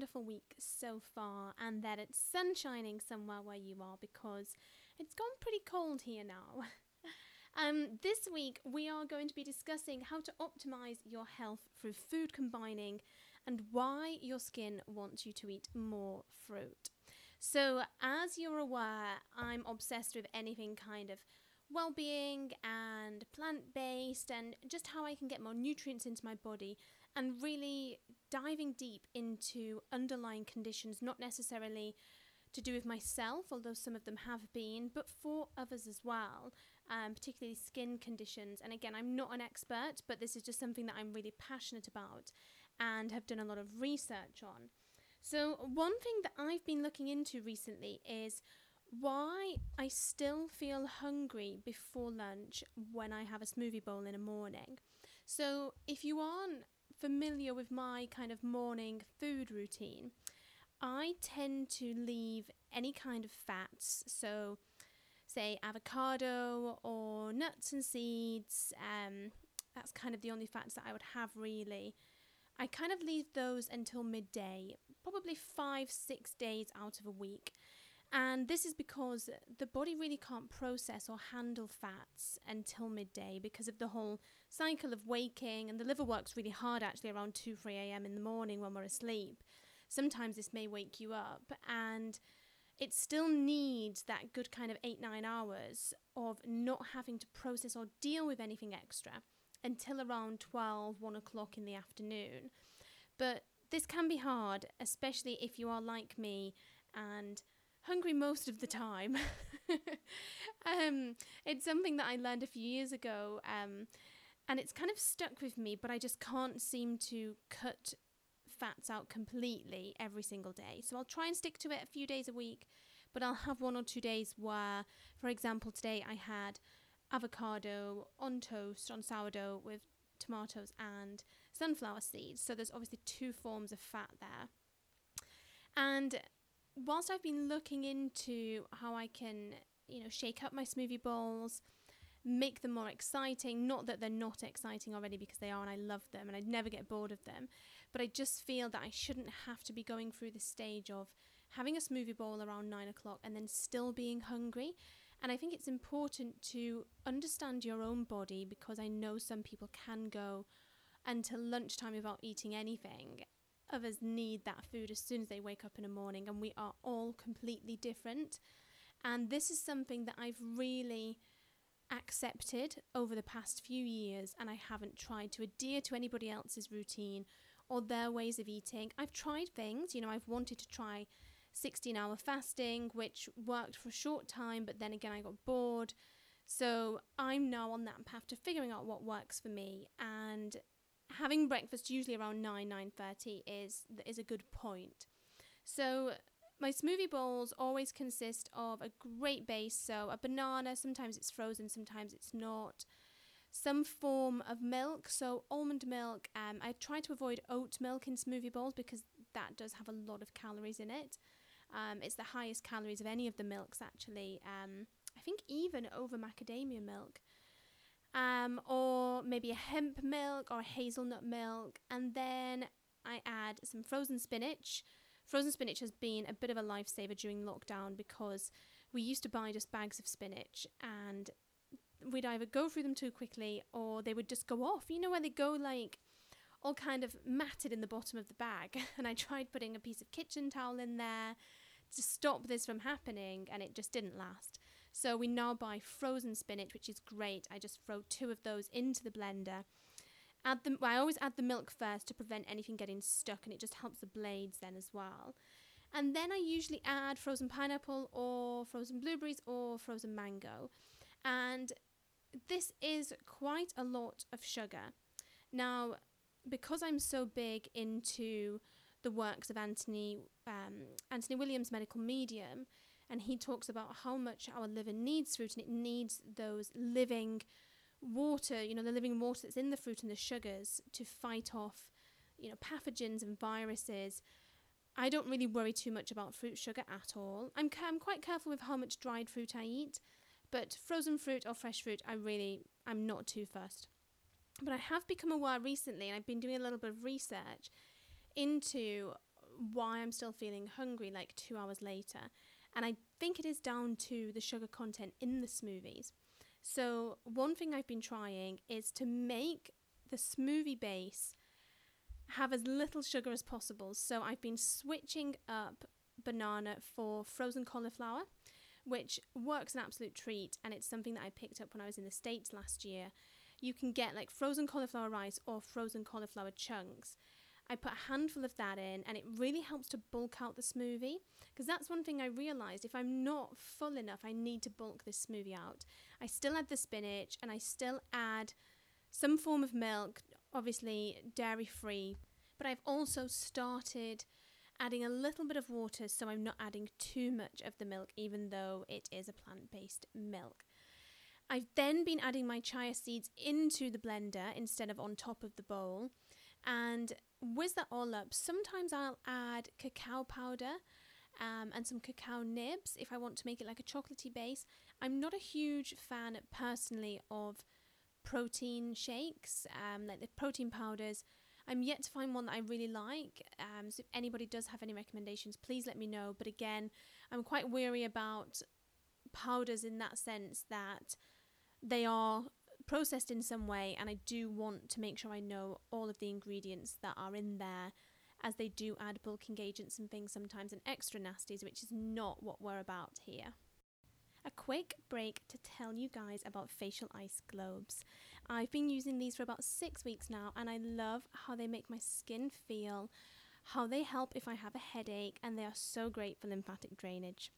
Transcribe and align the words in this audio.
wonderful 0.00 0.24
week 0.24 0.54
so 0.58 0.98
far 1.14 1.52
and 1.60 1.82
that 1.82 1.98
it's 1.98 2.18
sun 2.18 2.54
shining 2.54 2.98
somewhere 3.06 3.42
where 3.44 3.54
you 3.54 3.76
are 3.82 3.96
because 4.00 4.46
it's 4.98 5.12
gone 5.12 5.28
pretty 5.42 5.60
cold 5.70 6.00
here 6.00 6.24
now. 6.24 6.64
um, 7.62 7.98
this 8.02 8.20
week, 8.32 8.60
we 8.64 8.88
are 8.88 9.04
going 9.04 9.28
to 9.28 9.34
be 9.34 9.44
discussing 9.44 10.00
how 10.00 10.22
to 10.22 10.32
optimize 10.40 11.00
your 11.04 11.26
health 11.26 11.58
through 11.78 11.92
food 11.92 12.32
combining 12.32 13.00
and 13.46 13.60
why 13.72 14.16
your 14.22 14.38
skin 14.38 14.80
wants 14.86 15.26
you 15.26 15.34
to 15.34 15.50
eat 15.50 15.68
more 15.74 16.22
fruit. 16.46 16.88
So, 17.38 17.82
as 18.00 18.38
you're 18.38 18.58
aware, 18.58 19.20
I'm 19.36 19.64
obsessed 19.66 20.14
with 20.14 20.24
anything 20.32 20.76
kind 20.76 21.10
of 21.10 21.18
well 21.70 21.92
being 21.94 22.52
and 22.64 23.26
plant 23.34 23.74
based 23.74 24.30
and 24.30 24.56
just 24.66 24.86
how 24.86 25.04
I 25.04 25.14
can 25.14 25.28
get 25.28 25.42
more 25.42 25.54
nutrients 25.54 26.06
into 26.06 26.24
my 26.24 26.36
body 26.36 26.78
and 27.14 27.42
really 27.42 27.98
diving 28.30 28.74
deep 28.78 29.02
into 29.14 29.80
underlying 29.92 30.44
conditions, 30.44 30.98
not 31.00 31.20
necessarily 31.20 31.96
to 32.52 32.60
do 32.60 32.72
with 32.72 32.84
myself, 32.84 33.46
although 33.52 33.74
some 33.74 33.94
of 33.94 34.04
them 34.04 34.16
have 34.26 34.52
been, 34.52 34.90
but 34.92 35.06
for 35.08 35.48
others 35.56 35.86
as 35.86 36.00
well, 36.02 36.52
um, 36.90 37.14
particularly 37.14 37.54
skin 37.54 37.98
conditions. 37.98 38.60
And 38.62 38.72
again, 38.72 38.94
I'm 38.94 39.14
not 39.14 39.32
an 39.32 39.40
expert, 39.40 40.02
but 40.08 40.20
this 40.20 40.34
is 40.34 40.42
just 40.42 40.58
something 40.58 40.86
that 40.86 40.96
I'm 40.98 41.12
really 41.12 41.32
passionate 41.38 41.86
about 41.86 42.32
and 42.80 43.12
have 43.12 43.26
done 43.26 43.38
a 43.38 43.44
lot 43.44 43.58
of 43.58 43.66
research 43.78 44.42
on. 44.42 44.70
So, 45.22 45.56
one 45.74 45.98
thing 46.00 46.14
that 46.22 46.32
I've 46.38 46.64
been 46.64 46.82
looking 46.82 47.08
into 47.08 47.42
recently 47.42 48.00
is 48.08 48.42
why 48.98 49.54
I 49.78 49.88
still 49.88 50.48
feel 50.48 50.86
hungry 50.86 51.58
before 51.64 52.10
lunch 52.10 52.64
when 52.92 53.12
I 53.12 53.24
have 53.24 53.42
a 53.42 53.46
smoothie 53.46 53.84
bowl 53.84 54.06
in 54.06 54.12
the 54.12 54.18
morning. 54.18 54.78
So, 55.26 55.74
if 55.86 56.04
you 56.04 56.18
aren't 56.20 56.64
familiar 57.00 57.54
with 57.54 57.70
my 57.70 58.08
kind 58.14 58.30
of 58.30 58.42
morning 58.42 59.02
food 59.18 59.50
routine, 59.50 60.10
I 60.82 61.14
tend 61.22 61.68
to 61.70 61.94
leave 61.96 62.50
any 62.74 62.92
kind 62.92 63.24
of 63.24 63.30
fats, 63.30 64.04
so 64.06 64.58
say 65.26 65.58
avocado 65.62 66.78
or 66.82 67.32
nuts 67.32 67.72
and 67.72 67.84
seeds. 67.84 68.72
Um, 68.78 69.32
that's 69.74 69.92
kind 69.92 70.14
of 70.14 70.20
the 70.20 70.30
only 70.30 70.46
fats 70.46 70.74
that 70.74 70.84
I 70.86 70.92
would 70.92 71.02
have 71.14 71.30
really. 71.36 71.94
I 72.58 72.66
kind 72.66 72.92
of 72.92 73.00
leave 73.00 73.26
those 73.34 73.68
until 73.72 74.02
midday, 74.02 74.74
probably 75.02 75.34
five, 75.34 75.90
six 75.90 76.34
days 76.34 76.66
out 76.78 76.98
of 77.00 77.06
a 77.06 77.10
week. 77.10 77.52
And 78.12 78.48
this 78.48 78.64
is 78.64 78.74
because 78.74 79.30
the 79.58 79.66
body 79.66 79.94
really 79.94 80.16
can't 80.16 80.50
process 80.50 81.08
or 81.08 81.16
handle 81.32 81.68
fats 81.68 82.38
until 82.46 82.88
midday 82.88 83.38
because 83.40 83.68
of 83.68 83.78
the 83.78 83.88
whole 83.88 84.20
cycle 84.48 84.92
of 84.92 85.06
waking. 85.06 85.70
And 85.70 85.78
the 85.78 85.84
liver 85.84 86.02
works 86.02 86.36
really 86.36 86.50
hard 86.50 86.82
actually 86.82 87.10
around 87.10 87.34
2 87.34 87.54
3 87.54 87.74
a.m. 87.74 88.04
in 88.04 88.14
the 88.14 88.20
morning 88.20 88.60
when 88.60 88.74
we're 88.74 88.82
asleep. 88.82 89.44
Sometimes 89.88 90.36
this 90.36 90.52
may 90.52 90.66
wake 90.68 91.00
you 91.00 91.12
up, 91.12 91.52
and 91.68 92.18
it 92.78 92.94
still 92.94 93.28
needs 93.28 94.02
that 94.02 94.32
good 94.32 94.50
kind 94.50 94.70
of 94.70 94.76
8 94.82 95.00
9 95.00 95.24
hours 95.24 95.94
of 96.16 96.40
not 96.46 96.86
having 96.94 97.18
to 97.18 97.26
process 97.28 97.76
or 97.76 97.86
deal 98.00 98.26
with 98.26 98.40
anything 98.40 98.74
extra 98.74 99.22
until 99.62 100.00
around 100.00 100.40
12 100.40 101.00
1 101.00 101.16
o'clock 101.16 101.56
in 101.56 101.64
the 101.64 101.76
afternoon. 101.76 102.50
But 103.18 103.42
this 103.70 103.86
can 103.86 104.08
be 104.08 104.16
hard, 104.16 104.66
especially 104.80 105.38
if 105.40 105.58
you 105.58 105.68
are 105.68 105.80
like 105.80 106.18
me 106.18 106.54
and 106.94 107.40
hungry 107.82 108.12
most 108.12 108.48
of 108.48 108.60
the 108.60 108.66
time. 108.66 109.16
um, 110.66 111.16
it's 111.44 111.64
something 111.64 111.96
that 111.96 112.06
I 112.06 112.16
learned 112.16 112.42
a 112.42 112.46
few 112.46 112.62
years 112.62 112.92
ago, 112.92 113.40
um, 113.44 113.86
and 114.48 114.58
it's 114.58 114.72
kind 114.72 114.90
of 114.90 114.98
stuck 114.98 115.40
with 115.42 115.56
me, 115.56 115.76
but 115.80 115.90
I 115.90 115.98
just 115.98 116.20
can't 116.20 116.60
seem 116.60 116.98
to 117.08 117.34
cut 117.48 117.94
fats 118.58 118.90
out 118.90 119.08
completely 119.08 119.94
every 119.98 120.22
single 120.22 120.52
day. 120.52 120.82
So 120.84 120.96
I'll 120.96 121.04
try 121.04 121.26
and 121.26 121.36
stick 121.36 121.58
to 121.58 121.70
it 121.70 121.80
a 121.82 121.86
few 121.86 122.06
days 122.06 122.28
a 122.28 122.32
week, 122.32 122.66
but 123.14 123.22
I'll 123.22 123.34
have 123.34 123.60
one 123.60 123.76
or 123.76 123.82
two 123.82 124.00
days 124.00 124.34
where, 124.36 124.84
for 125.20 125.28
example, 125.28 125.72
today 125.72 126.04
I 126.08 126.14
had 126.14 126.60
avocado 127.12 128.08
on 128.18 128.40
toast 128.40 128.90
on 128.90 129.02
sourdough 129.02 129.60
with 129.64 129.80
tomatoes 130.18 130.72
and 130.78 131.24
sunflower 131.52 132.00
seeds. 132.00 132.42
So 132.42 132.54
there's 132.54 132.70
obviously 132.70 133.00
two 133.04 133.32
forms 133.32 133.72
of 133.72 133.80
fat 133.80 134.10
there. 134.20 134.48
And 135.76 136.20
whilst 136.76 137.10
I've 137.10 137.22
been 137.22 137.48
looking 137.48 137.84
into 137.84 138.64
how 138.80 138.94
I 138.94 139.06
can, 139.06 139.54
you 139.88 140.02
know, 140.02 140.08
shake 140.10 140.42
up 140.42 140.52
my 140.52 140.64
smoothie 140.64 141.02
bowls, 141.02 141.62
make 142.24 142.62
them 142.62 142.72
more 142.72 142.88
exciting, 142.88 143.66
not 143.66 143.86
that 143.86 144.00
they're 144.00 144.10
not 144.10 144.42
exciting 144.42 144.94
already 144.94 145.16
because 145.16 145.38
they 145.38 145.50
are 145.50 145.62
and 145.62 145.70
I 145.70 145.76
love 145.76 146.02
them 146.12 146.28
and 146.28 146.36
I'd 146.36 146.46
never 146.46 146.68
get 146.68 146.88
bored 146.88 147.12
of 147.12 147.24
them, 147.24 147.48
but 147.92 148.00
I 148.00 148.06
just 148.06 148.44
feel 148.44 148.68
that 148.70 148.82
I 148.84 148.90
shouldn't 148.90 149.30
have 149.46 149.62
to 149.64 149.72
be 149.72 149.82
going 149.82 150.12
through 150.12 150.32
the 150.32 150.40
stage 150.40 150.90
of 150.90 151.08
having 151.50 151.76
a 151.76 151.80
smoothie 151.80 152.16
bowl 152.16 152.42
around 152.42 152.70
nine 152.70 152.88
o'clock 152.88 153.20
and 153.24 153.34
then 153.34 153.48
still 153.48 153.92
being 153.92 154.20
hungry. 154.20 154.72
And 155.22 155.30
I 155.30 155.36
think 155.36 155.52
it's 155.52 155.68
important 155.68 156.40
to 156.52 156.86
understand 157.04 157.64
your 157.64 157.82
own 157.82 158.04
body 158.04 158.46
because 158.48 158.78
I 158.78 158.88
know 158.88 159.18
some 159.18 159.42
people 159.42 159.68
can 159.72 160.08
go 160.08 160.46
until 161.06 161.40
lunchtime 161.40 161.94
without 161.94 162.20
eating 162.22 162.54
anything 162.54 163.24
others 163.72 163.96
need 164.00 164.44
that 164.44 164.64
food 164.70 164.90
as 164.90 164.98
soon 164.98 165.22
as 165.22 165.28
they 165.28 165.40
wake 165.40 165.64
up 165.64 165.72
in 165.76 165.82
the 165.82 165.88
morning, 165.88 166.28
and 166.28 166.40
we 166.40 166.52
are 166.56 166.74
all 166.82 167.12
completely 167.12 167.76
different. 167.76 168.38
And 169.04 169.30
this 169.30 169.50
is 169.50 169.60
something 169.60 170.04
that 170.04 170.16
I've 170.18 170.40
really 170.40 171.16
accepted 171.90 172.76
over 172.94 173.14
the 173.14 173.22
past 173.22 173.62
few 173.64 173.84
years, 173.84 174.34
and 174.38 174.48
I 174.50 174.54
haven't 174.54 174.96
tried 174.96 175.32
to 175.32 175.42
adhere 175.42 175.80
to 175.82 175.94
anybody 175.94 176.30
else's 176.30 176.70
routine 176.70 177.24
or 177.68 177.80
their 177.80 178.10
ways 178.10 178.38
of 178.38 178.48
eating. 178.48 178.90
I've 178.98 179.12
tried 179.12 179.48
things, 179.54 179.94
you 179.94 180.00
know, 180.00 180.10
I've 180.10 180.28
wanted 180.28 180.58
to 180.58 180.68
try 180.68 181.06
16 181.52 181.96
hour 181.96 182.16
fasting, 182.16 182.90
which 182.94 183.28
worked 183.44 183.76
for 183.76 183.88
a 183.88 183.92
short 183.92 184.28
time, 184.28 184.64
but 184.64 184.78
then 184.78 184.92
again, 184.92 185.12
I 185.12 185.20
got 185.20 185.34
bored. 185.46 185.94
So 186.46 187.00
I'm 187.18 187.48
now 187.48 187.70
on 187.70 187.84
that 187.84 188.04
path 188.04 188.26
to 188.28 188.36
figuring 188.36 188.72
out 188.72 188.84
what 188.84 189.04
works 189.04 189.38
for 189.38 189.48
me. 189.48 189.86
And 190.00 190.56
having 191.18 191.48
breakfast 191.48 191.90
usually 191.90 192.16
around 192.16 192.42
9 192.42 192.68
9.30 192.68 193.42
is 193.46 193.82
is 194.06 194.18
a 194.18 194.22
good 194.22 194.44
point. 194.50 195.06
So 195.64 196.12
my 196.60 196.70
smoothie 196.70 197.10
bowls 197.10 197.54
always 197.58 197.92
consist 197.92 198.50
of 198.54 198.82
a 198.82 198.90
great 199.18 199.46
base 199.46 199.74
so 199.74 200.10
a 200.10 200.18
banana 200.18 200.76
sometimes 200.76 201.16
it's 201.16 201.30
frozen 201.30 201.68
sometimes 201.70 202.12
it's 202.12 202.34
not 202.34 202.84
some 203.50 203.82
form 203.82 204.42
of 204.48 204.62
milk 204.62 205.08
so 205.08 205.44
almond 205.50 205.86
milk 205.86 206.28
um, 206.36 206.58
i 206.62 206.72
try 206.78 207.00
to 207.00 207.12
avoid 207.12 207.40
oat 207.48 207.78
milk 207.80 208.06
in 208.06 208.14
smoothie 208.14 208.52
bowls 208.52 208.74
because 208.74 209.02
that 209.34 209.56
does 209.56 209.74
have 209.74 209.88
a 209.88 209.92
lot 209.92 210.22
of 210.22 210.34
calories 210.34 210.80
in 210.80 210.90
it. 210.90 211.18
Um, 211.72 211.98
it's 212.02 212.16
the 212.16 212.24
highest 212.24 212.64
calories 212.64 213.00
of 213.00 213.06
any 213.06 213.28
of 213.28 213.36
the 213.36 213.44
milks 213.44 213.80
actually 213.80 214.40
um, 214.44 214.86
i 215.16 215.20
think 215.20 215.40
even 215.48 215.88
over 215.96 216.18
macadamia 216.18 216.82
milk. 216.82 217.20
Um, 218.12 218.60
or 218.68 218.79
maybe 219.26 219.50
a 219.50 219.54
hemp 219.54 220.02
milk 220.02 220.48
or 220.50 220.60
a 220.60 220.64
hazelnut 220.64 221.24
milk, 221.24 221.80
and 221.90 222.14
then 222.14 222.66
I 223.04 223.20
add 223.24 223.60
some 223.64 223.82
frozen 223.82 224.18
spinach. 224.18 224.84
Frozen 225.26 225.52
spinach 225.52 225.80
has 225.80 225.92
been 225.92 226.26
a 226.28 226.34
bit 226.34 226.50
of 226.50 226.56
a 226.56 226.62
lifesaver 226.62 227.16
during 227.16 227.42
lockdown 227.42 227.96
because 227.96 228.50
we 228.92 229.02
used 229.02 229.22
to 229.22 229.28
buy 229.28 229.52
just 229.52 229.70
bags 229.70 229.98
of 229.98 230.08
spinach 230.08 230.66
and 230.82 231.30
we'd 232.04 232.24
either 232.24 232.46
go 232.46 232.68
through 232.68 232.82
them 232.82 232.94
too 232.94 233.10
quickly 233.10 233.62
or 233.72 234.02
they 234.02 234.14
would 234.14 234.28
just 234.28 234.46
go 234.46 234.64
off. 234.64 234.84
You 234.88 235.00
know, 235.00 235.10
where 235.10 235.20
they 235.20 235.28
go 235.28 235.56
like 235.60 235.98
all 236.62 236.74
kind 236.74 237.04
of 237.04 237.16
matted 237.26 237.72
in 237.72 237.80
the 237.80 237.86
bottom 237.86 238.18
of 238.18 238.28
the 238.28 238.34
bag. 238.34 238.78
And 238.98 239.06
I 239.06 239.14
tried 239.14 239.52
putting 239.52 239.76
a 239.76 239.80
piece 239.80 240.00
of 240.00 240.10
kitchen 240.10 240.50
towel 240.50 240.78
in 240.78 240.96
there 240.96 241.36
to 241.94 242.02
stop 242.02 242.46
this 242.46 242.66
from 242.66 242.80
happening 242.80 243.48
and 243.52 243.62
it 243.62 243.74
just 243.74 243.92
didn't 243.92 244.16
last. 244.16 244.59
So 244.92 245.16
we 245.16 245.28
now 245.28 245.54
buy 245.54 245.78
frozen 245.78 246.34
spinach, 246.34 246.74
which 246.74 246.88
is 246.88 247.00
great. 247.00 247.46
I 247.50 247.58
just 247.58 247.78
throw 247.84 248.02
two 248.08 248.30
of 248.30 248.42
those 248.42 248.68
into 248.72 249.02
the 249.02 249.10
blender. 249.10 249.64
Add 250.44 250.64
them. 250.64 250.78
Well, 250.80 250.90
I 250.90 250.96
always 250.96 251.18
add 251.20 251.34
the 251.36 251.42
milk 251.42 251.70
first 251.70 252.06
to 252.08 252.14
prevent 252.14 252.46
anything 252.48 252.76
getting 252.76 253.00
stuck, 253.00 253.40
and 253.44 253.52
it 253.52 253.60
just 253.60 253.74
helps 253.74 253.98
the 254.00 254.06
blades 254.06 254.58
then 254.60 254.74
as 254.76 254.88
well. 254.92 255.34
And 255.92 256.14
then 256.14 256.32
I 256.32 256.36
usually 256.36 256.80
add 256.84 257.18
frozen 257.18 257.48
pineapple 257.48 258.08
or 258.12 258.64
frozen 258.64 259.00
blueberries 259.00 259.40
or 259.46 259.78
frozen 259.78 260.14
mango. 260.14 260.70
And 261.24 261.72
this 262.48 262.72
is 262.80 263.12
quite 263.26 263.72
a 263.76 263.84
lot 263.84 264.24
of 264.32 264.44
sugar. 264.44 264.94
Now, 265.52 265.96
because 266.48 266.82
I'm 266.82 266.98
so 266.98 267.24
big 267.26 267.68
into 267.74 268.60
the 269.02 269.10
works 269.10 269.50
of 269.50 269.56
Anthony 269.56 270.18
um, 270.46 270.74
Anthony 271.10 271.36
Williams, 271.36 271.72
medical 271.72 272.00
medium, 272.00 272.66
and 273.10 273.22
he 273.22 273.36
talks 273.36 273.68
about 273.68 273.96
how 274.04 274.16
much 274.16 274.48
our 274.56 274.68
liver 274.68 274.92
needs 274.92 275.36
fruit 275.36 275.56
and 275.56 275.64
it 275.64 275.70
needs 275.70 276.22
those 276.36 276.70
living 276.74 277.42
water, 278.00 278.62
you 278.62 278.74
know, 278.74 278.82
the 278.82 278.92
living 278.92 279.18
water 279.18 279.40
that's 279.42 279.56
in 279.56 279.70
the 279.70 279.76
fruit 279.76 280.02
and 280.02 280.10
the 280.10 280.16
sugars 280.16 280.80
to 280.92 281.04
fight 281.04 281.50
off, 281.54 281.90
you 282.38 282.48
know, 282.48 282.56
pathogens 282.56 283.22
and 283.22 283.38
viruses. 283.38 284.22
I 284.96 285.08
don't 285.08 285.28
really 285.28 285.46
worry 285.46 285.72
too 285.72 285.90
much 285.90 286.10
about 286.10 286.34
fruit 286.34 286.56
sugar 286.56 286.82
at 286.88 287.12
all. 287.16 287.50
I'm, 287.56 287.68
I'm 287.84 287.98
quite 287.98 288.22
careful 288.22 288.50
with 288.50 288.62
how 288.62 288.76
much 288.76 289.00
dried 289.00 289.28
fruit 289.28 289.54
I 289.56 289.64
eat, 289.64 290.00
but 290.50 290.76
frozen 290.86 291.18
fruit 291.18 291.44
or 291.46 291.54
fresh 291.54 291.82
fruit, 291.82 292.02
I 292.06 292.14
really, 292.14 292.62
I'm 292.86 293.06
not 293.06 293.26
too 293.26 293.46
fussed. 293.46 293.88
But 294.62 294.72
I 294.72 294.78
have 294.78 295.06
become 295.06 295.32
aware 295.32 295.58
recently, 295.58 296.08
and 296.08 296.16
I've 296.16 296.26
been 296.26 296.40
doing 296.40 296.56
a 296.56 296.60
little 296.60 296.78
bit 296.78 296.90
of 296.90 297.04
research 297.04 297.70
into 298.36 299.12
why 299.72 299.98
I'm 299.98 300.12
still 300.12 300.32
feeling 300.32 300.66
hungry 300.66 301.10
like 301.10 301.34
two 301.36 301.56
hours 301.56 301.82
later. 301.82 302.30
And 302.74 302.84
I 302.84 302.96
think 303.18 303.38
it 303.38 303.44
is 303.44 303.60
down 303.60 303.96
to 304.08 304.30
the 304.32 304.40
sugar 304.40 304.66
content 304.66 305.14
in 305.20 305.40
the 305.40 305.46
smoothies. 305.46 306.12
So, 306.62 307.18
one 307.24 307.54
thing 307.54 307.74
I've 307.74 307.86
been 307.86 308.00
trying 308.00 308.58
is 308.68 308.90
to 308.92 309.06
make 309.06 309.70
the 310.10 310.16
smoothie 310.16 310.78
base 310.78 311.34
have 312.30 312.52
as 312.52 312.66
little 312.66 313.02
sugar 313.02 313.32
as 313.32 313.42
possible. 313.42 313.94
So, 313.94 314.22
I've 314.22 314.40
been 314.40 314.56
switching 314.56 315.36
up 315.48 315.84
banana 316.22 316.76
for 316.94 317.24
frozen 317.24 317.64
cauliflower, 317.64 318.22
which 318.84 319.18
works 319.34 319.74
an 319.74 319.80
absolute 319.80 320.14
treat. 320.14 320.58
And 320.62 320.74
it's 320.74 320.86
something 320.86 321.14
that 321.14 321.24
I 321.24 321.30
picked 321.30 321.60
up 321.60 321.72
when 321.72 321.80
I 321.80 321.86
was 321.86 321.98
in 321.98 322.04
the 322.04 322.10
States 322.10 322.52
last 322.52 322.84
year. 322.84 323.08
You 323.60 323.74
can 323.74 323.92
get 323.92 324.14
like 324.14 324.30
frozen 324.30 324.66
cauliflower 324.66 325.10
rice 325.10 325.38
or 325.46 325.60
frozen 325.60 326.04
cauliflower 326.04 326.50
chunks. 326.50 327.16
I 327.70 327.76
put 327.76 327.92
a 327.92 328.10
handful 328.10 328.44
of 328.44 328.56
that 328.56 328.78
in, 328.78 329.04
and 329.06 329.16
it 329.16 329.24
really 329.38 329.60
helps 329.60 329.88
to 329.90 330.00
bulk 330.10 330.36
out 330.42 330.56
the 330.56 330.62
smoothie. 330.62 331.18
Because 331.52 331.66
that's 331.66 331.88
one 331.88 332.02
thing 332.02 332.20
I 332.20 332.26
realized 332.26 332.84
if 332.84 332.94
I'm 332.94 333.22
not 333.22 333.56
full 333.56 333.96
enough, 333.96 334.20
I 334.24 334.32
need 334.32 334.62
to 334.62 334.70
bulk 334.70 335.04
this 335.04 335.24
smoothie 335.24 335.54
out. 335.54 335.84
I 336.20 336.26
still 336.26 336.56
add 336.56 336.68
the 336.68 336.76
spinach, 336.76 337.36
and 337.40 337.50
I 337.50 337.58
still 337.58 338.00
add 338.12 338.54
some 339.12 339.38
form 339.38 339.62
of 339.62 339.72
milk, 339.72 340.22
obviously 340.52 341.18
dairy 341.34 341.64
free. 341.64 342.16
But 342.58 342.66
I've 342.66 342.82
also 342.84 343.26
started 343.28 344.24
adding 344.80 345.04
a 345.04 345.08
little 345.08 345.46
bit 345.46 345.56
of 345.56 345.68
water 345.68 346.08
so 346.08 346.28
I'm 346.28 346.42
not 346.42 346.54
adding 346.58 346.88
too 346.98 347.30
much 347.30 347.62
of 347.64 347.76
the 347.78 347.84
milk, 347.84 348.10
even 348.16 348.50
though 348.50 348.84
it 348.88 349.08
is 349.12 349.28
a 349.28 349.32
plant 349.32 349.70
based 349.70 350.06
milk. 350.14 350.64
I've 351.48 351.66
then 351.74 352.04
been 352.04 352.20
adding 352.20 352.46
my 352.46 352.60
chia 352.60 352.94
seeds 352.94 353.30
into 353.36 353.90
the 353.90 353.98
blender 353.98 354.54
instead 354.56 354.88
of 354.90 355.00
on 355.00 355.16
top 355.16 355.42
of 355.42 355.56
the 355.56 355.62
bowl 355.62 356.10
and 356.66 357.12
whiz 357.40 357.74
that 357.74 357.86
all 357.90 358.14
up. 358.14 358.28
Sometimes 358.32 358.92
I'll 358.92 359.18
add 359.26 359.68
cacao 359.78 360.24
powder 360.24 360.78
um, 361.40 361.70
and 361.74 361.86
some 361.86 362.00
cacao 362.00 362.42
nibs 362.42 362.96
if 362.96 363.12
I 363.12 363.18
want 363.18 363.36
to 363.36 363.46
make 363.46 363.60
it 363.60 363.66
like 363.66 363.80
a 363.80 363.82
chocolatey 363.82 364.32
base. 364.32 364.66
I'm 365.00 365.20
not 365.20 365.34
a 365.34 365.38
huge 365.38 365.94
fan 365.96 366.38
personally 366.52 367.20
of 367.30 367.64
protein 368.24 368.94
shakes, 368.94 369.66
um, 369.74 370.06
like 370.06 370.20
the 370.20 370.28
protein 370.36 370.70
powders. 370.70 371.24
I'm 371.66 371.82
yet 371.82 372.02
to 372.02 372.10
find 372.10 372.34
one 372.34 372.46
that 372.46 372.54
I 372.54 372.58
really 372.58 372.88
like. 372.88 373.42
Um, 373.58 373.90
so 373.90 374.00
if 374.00 374.06
anybody 374.12 374.44
does 374.44 374.66
have 374.68 374.82
any 374.82 374.92
recommendations, 374.92 375.56
please 375.56 375.86
let 375.86 375.96
me 375.96 376.06
know. 376.06 376.34
But 376.36 376.46
again, 376.46 376.90
I'm 377.30 377.44
quite 377.44 377.70
weary 377.70 378.04
about 378.04 378.60
powders 379.32 379.84
in 379.84 379.98
that 379.98 380.18
sense 380.18 380.64
that 380.68 381.14
they 381.82 382.04
are 382.04 382.44
processed 382.90 383.30
in 383.30 383.40
some 383.40 383.68
way, 383.68 383.96
and 384.00 384.10
I 384.10 384.16
do 384.26 384.50
want 384.50 384.88
to 384.88 385.00
make 385.00 385.16
sure 385.16 385.30
I 385.30 385.38
know 385.38 385.78
all 385.92 386.10
of 386.10 386.18
the 386.18 386.28
ingredients 386.28 386.96
that 387.02 387.14
are 387.16 387.36
in 387.36 387.58
there, 387.58 387.92
as 388.42 388.56
they 388.56 388.66
do 388.66 388.96
add 388.98 389.22
bulking 389.22 389.60
agents 389.60 390.00
and 390.00 390.10
things 390.10 390.32
sometimes 390.32 390.72
and 390.72 390.80
extra 390.84 391.20
nasties, 391.20 391.62
which 391.62 391.84
is 391.84 391.90
not 391.92 392.42
what 392.42 392.60
we're 392.60 392.80
about 392.80 393.12
here. 393.24 393.52
A 394.44 394.50
quick 394.50 394.94
break 395.08 395.42
to 395.46 395.58
tell 395.58 395.92
you 395.92 396.08
guys 396.08 396.42
about 396.44 396.68
facial 396.68 397.06
ice 397.14 397.42
globes. 397.48 398.04
I've 398.48 398.72
been 398.72 398.90
using 398.90 399.20
these 399.20 399.36
for 399.36 399.44
about 399.44 399.62
six 399.62 400.04
weeks 400.04 400.28
now, 400.28 400.52
and 400.56 400.68
I 400.68 400.80
love 400.82 401.22
how 401.46 401.54
they 401.54 401.68
make 401.68 401.88
my 401.88 401.98
skin 402.00 402.50
feel, 402.66 403.08
how 403.66 403.86
they 403.86 404.02
help 404.02 404.32
if 404.34 404.48
I 404.48 404.54
have 404.54 404.74
a 404.74 404.78
headache, 404.78 405.38
and 405.44 405.56
they 405.56 405.64
are 405.64 405.74
so 405.74 406.10
great 406.10 406.40
for 406.40 406.48
lymphatic 406.48 406.96
drainage. 406.96 407.52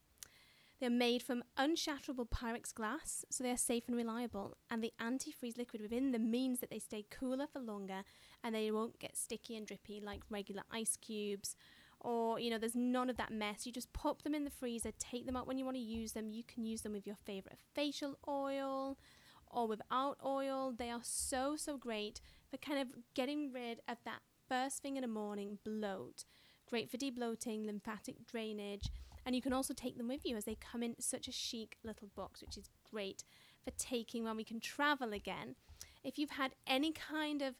They're 0.82 0.90
made 0.90 1.22
from 1.22 1.44
unshatterable 1.56 2.28
Pyrex 2.28 2.74
glass, 2.74 3.24
so 3.30 3.44
they 3.44 3.52
are 3.52 3.56
safe 3.56 3.84
and 3.86 3.96
reliable. 3.96 4.56
And 4.68 4.82
the 4.82 4.92
antifreeze 5.00 5.56
liquid 5.56 5.80
within 5.80 6.10
them 6.10 6.28
means 6.28 6.58
that 6.58 6.70
they 6.70 6.80
stay 6.80 7.06
cooler 7.08 7.46
for 7.46 7.60
longer 7.60 8.02
and 8.42 8.52
they 8.52 8.68
won't 8.72 8.98
get 8.98 9.16
sticky 9.16 9.56
and 9.56 9.64
drippy 9.64 10.00
like 10.04 10.22
regular 10.28 10.62
ice 10.72 10.98
cubes. 11.00 11.54
Or, 12.00 12.40
you 12.40 12.50
know, 12.50 12.58
there's 12.58 12.74
none 12.74 13.08
of 13.08 13.16
that 13.18 13.30
mess. 13.30 13.64
You 13.64 13.70
just 13.70 13.92
pop 13.92 14.22
them 14.22 14.34
in 14.34 14.42
the 14.42 14.50
freezer, 14.50 14.90
take 14.98 15.24
them 15.24 15.36
out 15.36 15.46
when 15.46 15.56
you 15.56 15.64
want 15.64 15.76
to 15.76 15.80
use 15.80 16.14
them. 16.14 16.28
You 16.28 16.42
can 16.42 16.64
use 16.64 16.80
them 16.80 16.94
with 16.94 17.06
your 17.06 17.14
favorite 17.24 17.58
facial 17.76 18.18
oil 18.26 18.98
or 19.46 19.68
without 19.68 20.18
oil. 20.26 20.74
They 20.76 20.90
are 20.90 21.04
so, 21.04 21.54
so 21.54 21.76
great 21.76 22.20
for 22.50 22.56
kind 22.56 22.80
of 22.80 22.88
getting 23.14 23.52
rid 23.52 23.78
of 23.86 23.98
that 24.04 24.22
first 24.48 24.82
thing 24.82 24.96
in 24.96 25.02
the 25.02 25.06
morning 25.06 25.58
bloat. 25.64 26.24
Great 26.68 26.90
for 26.90 26.96
debloating, 26.96 27.66
lymphatic 27.66 28.26
drainage 28.26 28.90
and 29.24 29.34
you 29.34 29.42
can 29.42 29.52
also 29.52 29.74
take 29.74 29.96
them 29.96 30.08
with 30.08 30.24
you 30.24 30.36
as 30.36 30.44
they 30.44 30.56
come 30.56 30.82
in 30.82 30.96
such 30.98 31.28
a 31.28 31.32
chic 31.32 31.76
little 31.84 32.08
box, 32.14 32.40
which 32.40 32.56
is 32.56 32.68
great 32.90 33.24
for 33.64 33.70
taking 33.72 34.24
when 34.24 34.36
we 34.36 34.44
can 34.44 34.60
travel 34.60 35.12
again. 35.12 35.54
If 36.04 36.18
you've 36.18 36.30
had 36.30 36.52
any 36.66 36.92
kind 36.92 37.42
of 37.42 37.54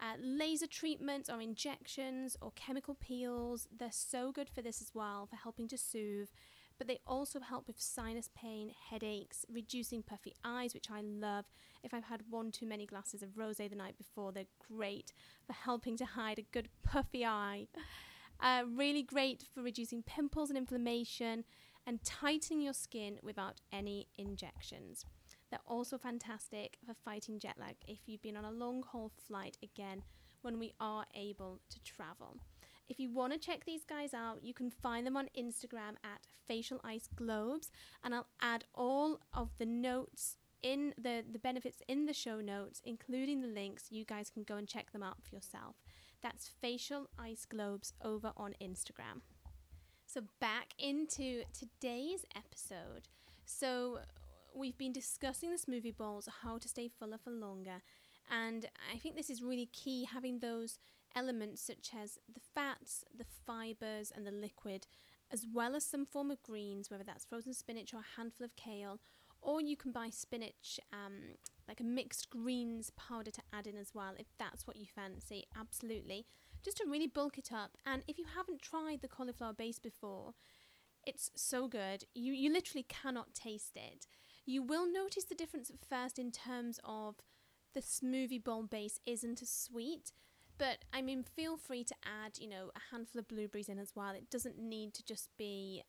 uh, 0.00 0.16
laser 0.20 0.66
treatments 0.66 1.28
or 1.28 1.40
injections 1.40 2.36
or 2.40 2.52
chemical 2.56 2.94
peels, 2.94 3.68
they're 3.76 3.90
so 3.92 4.32
good 4.32 4.48
for 4.48 4.62
this 4.62 4.80
as 4.80 4.90
well, 4.94 5.26
for 5.26 5.36
helping 5.36 5.68
to 5.68 5.78
soothe. 5.78 6.28
But 6.76 6.88
they 6.88 6.98
also 7.06 7.38
help 7.38 7.68
with 7.68 7.80
sinus 7.80 8.28
pain, 8.34 8.72
headaches, 8.90 9.44
reducing 9.52 10.02
puffy 10.02 10.34
eyes, 10.44 10.74
which 10.74 10.90
I 10.90 11.02
love. 11.02 11.44
If 11.84 11.94
I've 11.94 12.04
had 12.04 12.22
one 12.30 12.50
too 12.50 12.66
many 12.66 12.84
glasses 12.84 13.22
of 13.22 13.38
rose 13.38 13.58
the 13.58 13.68
night 13.68 13.96
before, 13.96 14.32
they're 14.32 14.44
great 14.68 15.12
for 15.46 15.52
helping 15.52 15.96
to 15.98 16.04
hide 16.04 16.40
a 16.40 16.46
good 16.50 16.68
puffy 16.82 17.24
eye. 17.24 17.68
Uh, 18.40 18.64
really 18.74 19.02
great 19.02 19.44
for 19.54 19.62
reducing 19.62 20.02
pimples 20.02 20.50
and 20.50 20.58
inflammation 20.58 21.44
and 21.86 22.02
tightening 22.04 22.60
your 22.60 22.72
skin 22.72 23.18
without 23.22 23.60
any 23.72 24.08
injections. 24.16 25.04
They're 25.50 25.60
also 25.66 25.98
fantastic 25.98 26.78
for 26.84 26.94
fighting 26.94 27.38
jet 27.38 27.56
lag 27.58 27.76
if 27.86 28.00
you've 28.06 28.22
been 28.22 28.36
on 28.36 28.44
a 28.44 28.50
long 28.50 28.82
haul 28.82 29.12
flight 29.26 29.56
again 29.62 30.02
when 30.42 30.58
we 30.58 30.72
are 30.80 31.04
able 31.14 31.60
to 31.70 31.82
travel. 31.82 32.36
If 32.88 33.00
you 33.00 33.10
want 33.10 33.32
to 33.32 33.38
check 33.38 33.64
these 33.64 33.84
guys 33.84 34.12
out, 34.12 34.42
you 34.42 34.52
can 34.52 34.70
find 34.70 35.06
them 35.06 35.16
on 35.16 35.30
Instagram 35.38 35.96
at 36.04 36.26
Facial 36.46 36.80
Ice 36.84 37.08
Globes, 37.14 37.70
and 38.02 38.14
I'll 38.14 38.26
add 38.42 38.64
all 38.74 39.20
of 39.32 39.50
the 39.58 39.64
notes 39.64 40.36
in 40.62 40.92
the, 40.98 41.24
the 41.30 41.38
benefits 41.38 41.82
in 41.88 42.06
the 42.06 42.12
show 42.12 42.40
notes, 42.40 42.82
including 42.84 43.40
the 43.40 43.48
links. 43.48 43.84
You 43.90 44.04
guys 44.04 44.28
can 44.28 44.42
go 44.42 44.56
and 44.56 44.68
check 44.68 44.92
them 44.92 45.02
out 45.02 45.22
for 45.22 45.34
yourself. 45.34 45.76
That's 46.24 46.48
Facial 46.62 47.10
Ice 47.18 47.44
Globes 47.44 47.92
over 48.02 48.32
on 48.38 48.54
Instagram. 48.58 49.20
So, 50.06 50.22
back 50.40 50.72
into 50.78 51.42
today's 51.52 52.24
episode. 52.34 53.08
So, 53.44 53.98
we've 54.54 54.78
been 54.78 54.90
discussing 54.90 55.50
the 55.50 55.58
smoothie 55.58 55.94
bowls, 55.94 56.26
how 56.42 56.56
to 56.56 56.66
stay 56.66 56.88
fuller 56.88 57.18
for 57.22 57.30
longer. 57.30 57.82
And 58.30 58.64
I 58.90 58.96
think 58.96 59.16
this 59.16 59.28
is 59.28 59.42
really 59.42 59.68
key 59.70 60.08
having 60.10 60.38
those 60.38 60.78
elements 61.14 61.60
such 61.60 61.90
as 62.02 62.18
the 62.32 62.40
fats, 62.54 63.04
the 63.14 63.26
fibers, 63.46 64.10
and 64.10 64.26
the 64.26 64.32
liquid, 64.32 64.86
as 65.30 65.44
well 65.52 65.76
as 65.76 65.84
some 65.84 66.06
form 66.06 66.30
of 66.30 66.42
greens, 66.42 66.90
whether 66.90 67.04
that's 67.04 67.26
frozen 67.26 67.52
spinach 67.52 67.92
or 67.92 67.98
a 67.98 68.16
handful 68.16 68.46
of 68.46 68.56
kale, 68.56 68.98
or 69.44 69.60
you 69.60 69.76
can 69.76 69.92
buy 69.92 70.08
spinach, 70.10 70.80
um, 70.92 71.36
like 71.68 71.80
a 71.80 71.84
mixed 71.84 72.30
greens 72.30 72.90
powder 72.96 73.30
to 73.30 73.42
add 73.52 73.66
in 73.66 73.76
as 73.76 73.92
well, 73.94 74.14
if 74.18 74.26
that's 74.38 74.66
what 74.66 74.76
you 74.76 74.86
fancy. 74.86 75.44
Absolutely. 75.58 76.26
Just 76.64 76.78
to 76.78 76.86
really 76.88 77.06
bulk 77.06 77.38
it 77.38 77.50
up. 77.52 77.76
And 77.86 78.02
if 78.08 78.18
you 78.18 78.24
haven't 78.34 78.62
tried 78.62 79.02
the 79.02 79.08
cauliflower 79.08 79.52
base 79.52 79.78
before, 79.78 80.32
it's 81.06 81.30
so 81.36 81.68
good. 81.68 82.04
You, 82.14 82.32
you 82.32 82.50
literally 82.50 82.86
cannot 82.88 83.34
taste 83.34 83.76
it. 83.76 84.06
You 84.46 84.62
will 84.62 84.90
notice 84.90 85.24
the 85.24 85.34
difference 85.34 85.70
at 85.70 85.86
first 85.88 86.18
in 86.18 86.30
terms 86.30 86.80
of 86.84 87.16
the 87.74 87.80
smoothie 87.80 88.42
bowl 88.42 88.62
base 88.62 88.98
isn't 89.06 89.42
as 89.42 89.50
sweet. 89.50 90.12
But 90.56 90.84
I 90.92 91.02
mean, 91.02 91.22
feel 91.22 91.56
free 91.56 91.84
to 91.84 91.94
add, 92.04 92.38
you 92.38 92.48
know, 92.48 92.70
a 92.76 92.94
handful 92.94 93.18
of 93.18 93.28
blueberries 93.28 93.68
in 93.68 93.78
as 93.78 93.92
well. 93.94 94.10
It 94.10 94.30
doesn't 94.30 94.58
need 94.58 94.94
to 94.94 95.04
just 95.04 95.28
be 95.36 95.82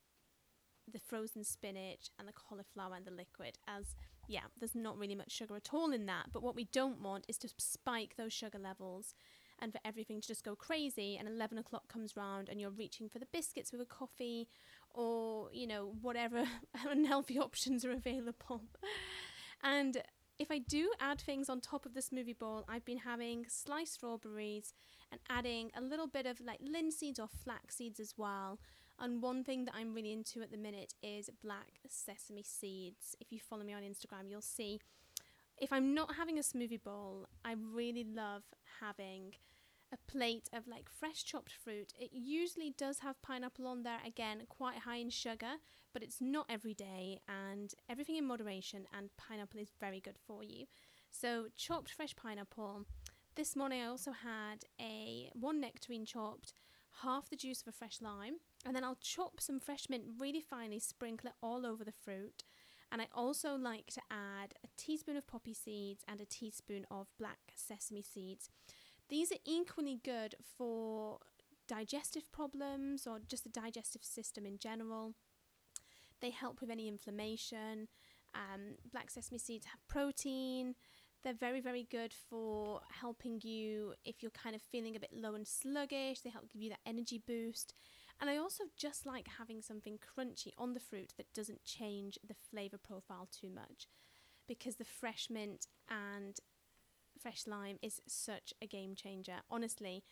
the 0.92 1.00
frozen 1.00 1.44
spinach 1.44 2.10
and 2.18 2.28
the 2.28 2.34
cauliflower 2.34 2.96
and 2.96 3.06
the 3.06 3.12
liquid 3.12 3.58
as 3.68 3.96
yeah 4.28 4.42
there's 4.60 4.76
not 4.76 4.98
really 4.98 5.16
much 5.16 5.32
sugar 5.32 5.56
at 5.56 5.74
all 5.74 5.92
in 5.92 6.06
that 6.06 6.28
but 6.32 6.44
what 6.44 6.56
we 6.56 6.66
don't 6.72 7.02
want 7.02 7.26
is 7.28 7.38
to 7.38 7.50
spike 7.58 8.16
those 8.18 8.34
sugar 8.34 8.60
levels 8.60 9.14
and 9.60 9.72
for 9.72 9.80
everything 9.86 10.20
to 10.20 10.28
just 10.28 10.44
go 10.44 10.56
crazy 10.56 11.16
and 11.18 11.28
11 11.28 11.58
o'clock 11.58 11.88
comes 11.88 12.18
round 12.18 12.50
and 12.50 12.60
you're 12.60 12.70
reaching 12.70 13.08
for 13.08 13.20
the 13.20 13.28
biscuits 13.32 13.72
with 13.72 13.82
a 13.82 13.86
coffee 13.86 14.48
or 14.94 15.50
you 15.54 15.68
know 15.68 15.94
whatever 16.02 16.44
unhealthy 16.90 17.40
options 17.40 17.86
are 17.86 17.92
available 17.92 18.62
and 19.64 20.02
if 20.38 20.52
I 20.52 20.60
do 20.60 20.92
add 21.00 21.22
things 21.22 21.50
on 21.50 21.62
top 21.62 21.86
of 21.86 21.94
the 21.94 22.02
smoothie 22.02 22.38
bowl, 22.38 22.66
I've 22.68 22.84
been 22.84 22.98
having 22.98 23.46
sliced 23.48 23.94
strawberries 23.94 24.74
and 25.12 25.22
adding 25.30 25.72
a 25.76 25.82
little 25.82 26.08
bit 26.08 26.26
of 26.26 26.42
like 26.42 26.60
linseeds 26.60 27.20
or 27.20 27.28
flax 27.28 27.78
seeds 27.78 28.00
as 28.00 28.16
well. 28.18 28.60
And 29.00 29.22
one 29.22 29.44
thing 29.44 29.66
that 29.66 29.76
I'm 29.76 29.94
really 29.94 30.14
into 30.14 30.42
at 30.42 30.52
the 30.52 30.58
minute 30.58 30.94
is 31.04 31.30
black 31.44 31.80
sesame 31.88 32.44
seeds. 32.44 33.16
If 33.20 33.32
you 33.32 33.40
follow 33.40 33.64
me 33.64 33.74
on 33.74 33.84
Instagram, 33.84 34.30
you'll 34.30 34.42
see. 34.42 34.80
If 35.58 35.72
I'm 35.72 35.94
not 35.94 36.16
having 36.16 36.38
a 36.38 36.42
smoothie 36.42 36.84
bowl, 36.84 37.28
I 37.44 37.54
really 37.54 38.04
love 38.04 38.44
having 38.82 39.34
a 39.94 40.12
plate 40.12 40.50
of 40.54 40.68
like 40.68 40.90
fresh 40.90 41.24
chopped 41.24 41.52
fruit. 41.52 41.94
It 42.00 42.12
usually 42.12 42.74
does 42.78 43.00
have 43.00 43.22
pineapple 43.22 43.68
on 43.68 43.84
there, 43.84 44.00
again, 44.06 44.44
quite 44.50 44.80
high 44.80 44.98
in 44.98 45.10
sugar, 45.10 45.56
but 45.94 46.04
it's 46.04 46.20
not 46.20 46.46
every 46.50 46.74
day 46.74 47.22
and 47.28 47.74
everything 47.90 48.18
in 48.18 48.26
moderation, 48.26 48.86
and 48.98 49.16
pineapple 49.18 49.60
is 49.60 49.72
very 49.80 50.00
good 50.00 50.18
for 50.26 50.44
you. 50.44 50.66
So, 51.12 51.46
chopped 51.56 51.92
fresh 51.92 52.16
pineapple. 52.16 52.86
This 53.36 53.56
morning 53.56 53.82
I 53.82 53.88
also 53.88 54.12
had 54.12 54.66
a 54.80 55.30
one 55.34 55.62
nectarine 55.62 56.06
chopped, 56.06 56.54
half 57.06 57.30
the 57.30 57.36
juice 57.36 57.62
of 57.62 57.68
a 57.68 57.72
fresh 57.72 58.02
lime, 58.02 58.36
and 58.66 58.76
then 58.76 58.84
I'll 58.84 58.98
chop 59.00 59.40
some 59.40 59.60
fresh 59.60 59.86
mint 59.90 60.04
really 60.20 60.42
finely, 60.42 60.80
sprinkle 60.80 61.30
it 61.30 61.36
all 61.42 61.66
over 61.66 61.84
the 61.84 61.92
fruit. 61.92 62.44
And 62.92 63.02
I 63.02 63.08
also 63.14 63.56
like 63.56 63.88
to 63.88 64.02
add 64.12 64.54
a 64.64 64.68
teaspoon 64.78 65.18
of 65.18 65.28
poppy 65.28 65.54
seeds 65.54 66.04
and 66.08 66.22
a 66.22 66.26
teaspoon 66.26 66.86
of 66.92 67.08
black 67.18 67.54
sesame 67.56 68.02
seeds. 68.02 68.50
These 69.10 69.32
are 69.32 69.40
equally 69.46 70.00
good 70.04 70.36
for 70.58 71.20
digestive 71.68 72.32
problems 72.32 73.08
or 73.08 73.20
just 73.28 73.44
the 73.44 73.50
digestive 73.50 74.04
system 74.04 74.46
in 74.46 74.60
general. 74.60 75.14
They 76.22 76.30
help 76.30 76.62
with 76.62 76.70
any 76.70 76.88
inflammation. 76.88 77.88
Um, 78.34 78.76
black 78.92 79.10
sesame 79.10 79.38
seeds 79.38 79.66
have 79.68 79.88
protein. 79.88 80.76
They're 81.26 81.34
very, 81.34 81.60
very 81.60 81.88
good 81.90 82.14
for 82.30 82.82
helping 83.02 83.42
you 83.44 83.96
if 84.06 84.22
you're 84.22 84.30
kind 84.30 84.56
of 84.56 84.62
feeling 84.62 84.96
a 84.96 85.00
bit 85.00 85.10
low 85.12 85.34
and 85.34 85.48
sluggish. 85.48 86.20
They 86.20 86.30
help 86.30 86.52
give 86.54 86.62
you 86.62 86.70
that 86.70 86.86
energy 86.86 87.20
boost. 87.26 87.74
And 88.22 88.30
I 88.30 88.38
also 88.38 88.66
just 88.78 89.08
like 89.08 89.28
having 89.40 89.64
something 89.64 89.98
crunchy 89.98 90.52
on 90.56 90.76
the 90.76 90.80
fruit 90.80 91.14
that 91.18 91.34
doesn't 91.34 91.66
change 91.66 92.20
the 92.26 92.36
flavour 92.52 92.78
profile 92.78 93.28
too 93.32 93.50
much 93.50 93.88
because 94.48 94.76
the 94.76 94.86
fresh 94.86 95.28
mint 95.32 95.66
and 95.90 96.38
fresh 97.20 97.48
lime 97.48 97.80
is 97.82 98.02
such 98.08 98.54
a 98.62 98.68
game 98.68 98.94
changer. 98.94 99.38
Honestly, 99.50 100.04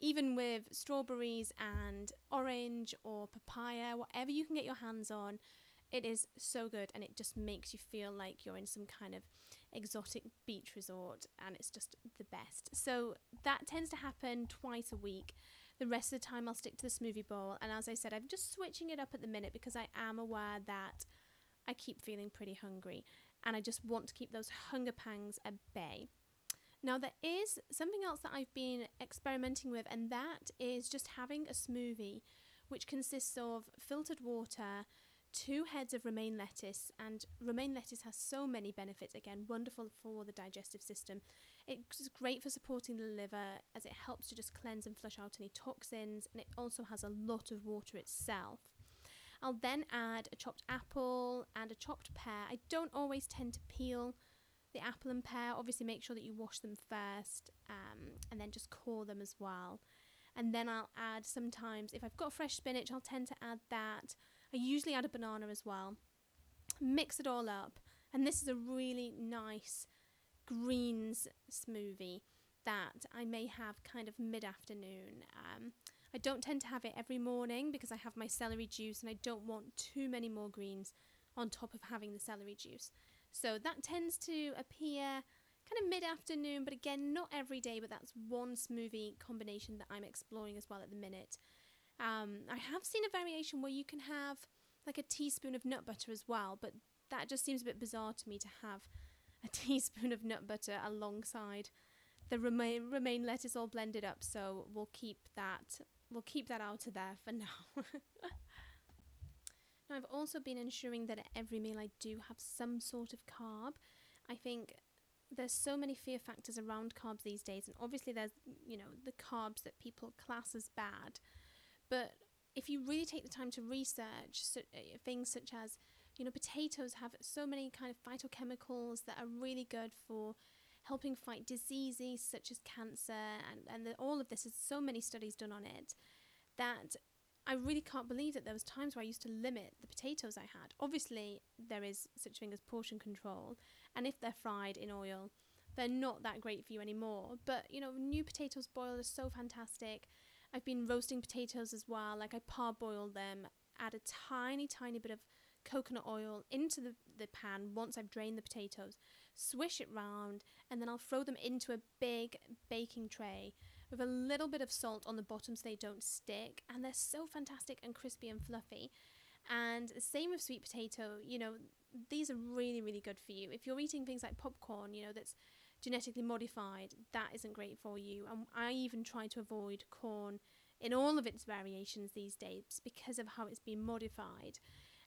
even 0.00 0.36
with 0.36 0.64
strawberries 0.70 1.50
and 1.58 2.12
orange 2.30 2.94
or 3.04 3.26
papaya, 3.26 3.96
whatever 3.96 4.30
you 4.30 4.44
can 4.44 4.54
get 4.54 4.66
your 4.66 4.74
hands 4.74 5.10
on, 5.10 5.38
it 5.90 6.04
is 6.04 6.28
so 6.36 6.68
good 6.68 6.90
and 6.94 7.02
it 7.02 7.16
just 7.16 7.38
makes 7.38 7.72
you 7.72 7.78
feel 7.78 8.12
like 8.12 8.44
you're 8.44 8.58
in 8.58 8.66
some 8.66 8.84
kind 8.84 9.14
of 9.14 9.22
exotic 9.72 10.24
beach 10.46 10.72
resort 10.74 11.26
and 11.44 11.56
it's 11.56 11.70
just 11.70 11.96
the 12.18 12.24
best. 12.24 12.70
So 12.74 13.14
that 13.44 13.66
tends 13.66 13.90
to 13.90 13.96
happen 13.96 14.46
twice 14.46 14.92
a 14.92 14.96
week. 14.96 15.34
The 15.78 15.86
rest 15.86 16.12
of 16.12 16.20
the 16.20 16.26
time, 16.26 16.48
I'll 16.48 16.54
stick 16.54 16.76
to 16.78 16.82
the 16.82 16.88
smoothie 16.88 17.26
bowl. 17.26 17.56
And 17.60 17.70
as 17.70 17.88
I 17.88 17.94
said, 17.94 18.12
I'm 18.12 18.28
just 18.28 18.52
switching 18.52 18.90
it 18.90 18.98
up 18.98 19.10
at 19.14 19.22
the 19.22 19.28
minute 19.28 19.52
because 19.52 19.76
I 19.76 19.86
am 19.96 20.18
aware 20.18 20.58
that 20.66 21.06
I 21.68 21.74
keep 21.74 22.00
feeling 22.00 22.30
pretty 22.32 22.54
hungry 22.54 23.04
and 23.44 23.54
I 23.54 23.60
just 23.60 23.84
want 23.84 24.08
to 24.08 24.14
keep 24.14 24.32
those 24.32 24.48
hunger 24.70 24.92
pangs 24.92 25.38
at 25.44 25.54
bay. 25.74 26.08
Now, 26.82 26.96
there 26.96 27.12
is 27.22 27.58
something 27.72 28.00
else 28.06 28.20
that 28.20 28.32
I've 28.32 28.52
been 28.54 28.84
experimenting 29.00 29.70
with, 29.70 29.86
and 29.90 30.10
that 30.10 30.50
is 30.60 30.88
just 30.88 31.08
having 31.16 31.46
a 31.48 31.52
smoothie 31.52 32.22
which 32.68 32.86
consists 32.86 33.36
of 33.36 33.64
filtered 33.78 34.18
water, 34.22 34.86
two 35.32 35.64
heads 35.64 35.94
of 35.94 36.04
romaine 36.04 36.36
lettuce, 36.36 36.90
and 36.98 37.24
romaine 37.40 37.74
lettuce 37.74 38.02
has 38.02 38.16
so 38.16 38.46
many 38.46 38.72
benefits. 38.72 39.14
Again, 39.14 39.44
wonderful 39.48 39.88
for 40.02 40.24
the 40.24 40.32
digestive 40.32 40.82
system. 40.82 41.20
It's 41.66 42.08
great 42.08 42.42
for 42.42 42.50
supporting 42.50 42.96
the 42.96 43.04
liver 43.04 43.60
as 43.76 43.84
it 43.84 43.92
helps 44.06 44.28
to 44.28 44.34
just 44.34 44.54
cleanse 44.54 44.86
and 44.86 44.96
flush 44.96 45.18
out 45.18 45.36
any 45.38 45.50
toxins, 45.54 46.26
and 46.32 46.40
it 46.40 46.48
also 46.56 46.84
has 46.84 47.02
a 47.02 47.10
lot 47.10 47.50
of 47.50 47.64
water 47.64 47.96
itself. 47.96 48.60
I'll 49.42 49.58
then 49.60 49.84
add 49.92 50.28
a 50.32 50.36
chopped 50.36 50.62
apple 50.68 51.46
and 51.54 51.70
a 51.70 51.76
chopped 51.76 52.14
pear. 52.14 52.46
I 52.50 52.58
don't 52.68 52.90
always 52.92 53.26
tend 53.26 53.54
to 53.54 53.60
peel 53.68 54.14
the 54.74 54.80
apple 54.80 55.10
and 55.10 55.22
pear. 55.22 55.52
Obviously, 55.56 55.86
make 55.86 56.02
sure 56.02 56.16
that 56.16 56.24
you 56.24 56.34
wash 56.36 56.58
them 56.58 56.74
first 56.88 57.50
um, 57.70 58.18
and 58.30 58.40
then 58.40 58.50
just 58.50 58.70
core 58.70 59.04
them 59.04 59.20
as 59.20 59.36
well. 59.38 59.80
And 60.36 60.54
then 60.54 60.68
I'll 60.68 60.90
add 60.96 61.26
sometimes, 61.26 61.92
if 61.92 62.04
I've 62.04 62.16
got 62.16 62.32
fresh 62.32 62.54
spinach, 62.54 62.90
I'll 62.92 63.00
tend 63.00 63.28
to 63.28 63.34
add 63.42 63.60
that. 63.70 64.14
I 64.52 64.56
usually 64.56 64.94
add 64.94 65.04
a 65.04 65.08
banana 65.08 65.48
as 65.48 65.62
well. 65.64 65.96
Mix 66.80 67.20
it 67.20 67.26
all 67.26 67.48
up. 67.48 67.78
And 68.12 68.26
this 68.26 68.40
is 68.40 68.48
a 68.48 68.54
really 68.54 69.12
nice 69.18 69.86
greens 70.46 71.28
smoothie 71.50 72.22
that 72.64 73.04
I 73.14 73.24
may 73.24 73.46
have 73.46 73.82
kind 73.82 74.08
of 74.08 74.18
mid 74.18 74.44
afternoon. 74.44 75.24
Um, 75.36 75.72
I 76.14 76.18
don't 76.18 76.42
tend 76.42 76.62
to 76.62 76.66
have 76.68 76.84
it 76.84 76.94
every 76.96 77.18
morning 77.18 77.70
because 77.70 77.92
I 77.92 77.96
have 77.96 78.16
my 78.16 78.26
celery 78.26 78.66
juice 78.66 79.00
and 79.02 79.10
I 79.10 79.16
don't 79.22 79.46
want 79.46 79.76
too 79.76 80.08
many 80.08 80.28
more 80.28 80.48
greens 80.48 80.94
on 81.36 81.50
top 81.50 81.74
of 81.74 81.80
having 81.90 82.14
the 82.14 82.18
celery 82.18 82.54
juice. 82.54 82.90
So 83.30 83.58
that 83.62 83.82
tends 83.82 84.16
to 84.18 84.52
appear 84.58 85.22
kind 85.68 85.82
of 85.82 85.88
mid 85.88 86.02
afternoon, 86.02 86.64
but 86.64 86.72
again, 86.72 87.12
not 87.12 87.28
every 87.32 87.60
day, 87.60 87.78
but 87.78 87.90
that's 87.90 88.12
one 88.28 88.56
smoothie 88.56 89.18
combination 89.18 89.78
that 89.78 89.86
I'm 89.90 90.04
exploring 90.04 90.56
as 90.56 90.66
well 90.68 90.80
at 90.82 90.90
the 90.90 90.96
minute. 90.96 91.36
Um, 92.00 92.40
I 92.50 92.56
have 92.56 92.84
seen 92.84 93.02
a 93.04 93.16
variation 93.16 93.60
where 93.60 93.72
you 93.72 93.84
can 93.84 94.00
have 94.00 94.38
like 94.86 94.98
a 94.98 95.02
teaspoon 95.02 95.54
of 95.54 95.64
nut 95.64 95.84
butter 95.84 96.12
as 96.12 96.24
well, 96.26 96.58
but 96.60 96.72
that 97.10 97.28
just 97.28 97.44
seems 97.44 97.62
a 97.62 97.64
bit 97.64 97.80
bizarre 97.80 98.12
to 98.12 98.28
me 98.28 98.38
to 98.38 98.48
have 98.62 98.82
a 99.44 99.48
teaspoon 99.52 100.12
of 100.12 100.24
nut 100.24 100.46
butter 100.46 100.78
alongside 100.84 101.70
the 102.30 102.38
romaine, 102.38 102.90
romaine 102.90 103.24
lettuce 103.24 103.56
all 103.56 103.66
blended 103.66 104.04
up. 104.04 104.18
So 104.20 104.66
we'll 104.72 104.90
keep 104.92 105.18
that 105.36 105.80
we'll 106.10 106.22
keep 106.22 106.48
that 106.48 106.60
out 106.60 106.86
of 106.86 106.94
there 106.94 107.16
for 107.24 107.32
now. 107.32 107.46
now 109.88 109.96
I've 109.96 110.06
also 110.10 110.40
been 110.40 110.58
ensuring 110.58 111.06
that 111.06 111.18
at 111.18 111.28
every 111.36 111.60
meal 111.60 111.78
I 111.78 111.90
do 112.00 112.20
have 112.28 112.38
some 112.38 112.80
sort 112.80 113.12
of 113.12 113.20
carb. 113.26 113.72
I 114.30 114.34
think 114.34 114.74
there's 115.34 115.52
so 115.52 115.76
many 115.76 115.94
fear 115.94 116.18
factors 116.18 116.58
around 116.58 116.94
carbs 116.94 117.22
these 117.22 117.42
days, 117.42 117.64
and 117.66 117.76
obviously 117.80 118.12
there's 118.12 118.32
you 118.66 118.78
know 118.78 118.90
the 119.04 119.12
carbs 119.12 119.62
that 119.64 119.78
people 119.78 120.12
class 120.24 120.54
as 120.54 120.70
bad, 120.76 121.20
but 121.90 122.12
if 122.54 122.68
you 122.68 122.82
really 122.86 123.04
take 123.04 123.22
the 123.22 123.28
time 123.28 123.50
to 123.52 123.62
research 123.62 124.32
so, 124.32 124.60
uh, 124.74 124.78
things 125.04 125.30
such 125.30 125.52
as 125.54 125.78
you 126.16 126.24
know 126.24 126.30
potatoes 126.30 126.94
have 126.94 127.12
so 127.20 127.46
many 127.46 127.70
kind 127.70 127.92
of 127.94 127.96
phytochemicals 128.12 129.04
that 129.06 129.18
are 129.18 129.26
really 129.26 129.66
good 129.70 129.92
for 130.06 130.34
helping 130.84 131.14
fight 131.14 131.46
diseases 131.46 132.20
such 132.22 132.50
as 132.50 132.58
cancer 132.64 133.12
and, 133.12 133.60
and 133.72 133.86
the, 133.86 133.94
all 133.98 134.20
of 134.20 134.28
this 134.28 134.46
is 134.46 134.52
so 134.58 134.80
many 134.80 135.00
studies 135.00 135.34
done 135.34 135.52
on 135.52 135.66
it 135.66 135.94
that 136.56 136.96
I 137.46 137.54
really 137.54 137.80
can't 137.80 138.08
believe 138.08 138.34
that 138.34 138.44
there 138.44 138.52
was 138.52 138.62
times 138.64 138.94
where 138.94 139.02
I 139.02 139.06
used 139.06 139.22
to 139.22 139.30
limit 139.30 139.72
the 139.80 139.86
potatoes 139.86 140.36
I 140.36 140.42
had. 140.42 140.74
Obviously, 140.80 141.40
there 141.70 141.82
is 141.82 142.06
such 142.14 142.38
thing 142.38 142.52
as 142.52 142.60
portion 142.60 142.98
control, 142.98 143.56
and 143.96 144.06
if 144.06 144.20
they're 144.20 144.34
fried 144.42 144.76
in 144.76 144.90
oil, 144.90 145.30
they're 145.74 145.88
not 145.88 146.22
that 146.24 146.42
great 146.42 146.66
for 146.66 146.74
you 146.74 146.80
anymore. 146.82 147.36
But 147.46 147.64
you 147.70 147.80
know, 147.80 147.92
new 147.98 148.22
potatoes 148.22 148.68
boiled 148.74 149.00
are 149.00 149.04
so 149.04 149.30
fantastic. 149.34 150.08
I've 150.54 150.64
been 150.64 150.86
roasting 150.86 151.20
potatoes 151.20 151.72
as 151.72 151.84
well. 151.86 152.18
Like 152.18 152.34
I 152.34 152.40
parboil 152.46 153.08
them, 153.08 153.46
add 153.78 153.94
a 153.94 154.00
tiny, 154.28 154.66
tiny 154.66 154.98
bit 154.98 155.12
of 155.12 155.20
coconut 155.64 156.04
oil 156.06 156.44
into 156.50 156.80
the, 156.80 156.94
the 157.18 157.28
pan 157.28 157.70
once 157.74 157.98
I've 157.98 158.10
drained 158.10 158.38
the 158.38 158.42
potatoes, 158.42 158.96
swish 159.34 159.80
it 159.80 159.88
round, 159.92 160.44
and 160.70 160.80
then 160.80 160.88
I'll 160.88 160.98
throw 160.98 161.22
them 161.22 161.36
into 161.42 161.72
a 161.72 161.80
big 162.00 162.36
baking 162.70 163.08
tray 163.08 163.52
with 163.90 164.00
a 164.00 164.06
little 164.06 164.48
bit 164.48 164.60
of 164.60 164.70
salt 164.70 165.04
on 165.06 165.16
the 165.16 165.22
bottom 165.22 165.56
so 165.56 165.62
they 165.64 165.76
don't 165.76 166.02
stick. 166.02 166.62
And 166.72 166.84
they're 166.84 166.92
so 166.92 167.26
fantastic 167.26 167.78
and 167.82 167.94
crispy 167.94 168.28
and 168.28 168.42
fluffy. 168.42 168.90
And 169.50 169.90
same 169.98 170.30
with 170.30 170.42
sweet 170.42 170.62
potato, 170.62 171.16
you 171.24 171.38
know, 171.38 171.52
these 172.10 172.30
are 172.30 172.36
really, 172.36 172.82
really 172.82 173.00
good 173.00 173.16
for 173.24 173.32
you. 173.32 173.48
If 173.50 173.66
you're 173.66 173.80
eating 173.80 174.04
things 174.04 174.22
like 174.22 174.36
popcorn, 174.36 174.92
you 174.92 175.06
know, 175.06 175.12
that's 175.14 175.34
genetically 175.82 176.22
modified, 176.22 176.94
that 177.12 177.28
isn't 177.34 177.54
great 177.54 177.78
for 177.82 177.98
you. 177.98 178.24
And 178.30 178.46
I 178.56 178.72
even 178.72 179.04
try 179.04 179.26
to 179.28 179.40
avoid 179.40 179.84
corn 179.90 180.40
in 180.80 180.94
all 180.94 181.18
of 181.18 181.26
its 181.26 181.44
variations 181.44 182.12
these 182.12 182.36
days 182.36 182.80
because 182.84 183.18
of 183.18 183.26
how 183.36 183.46
it's 183.46 183.60
been 183.60 183.82
modified. 183.82 184.58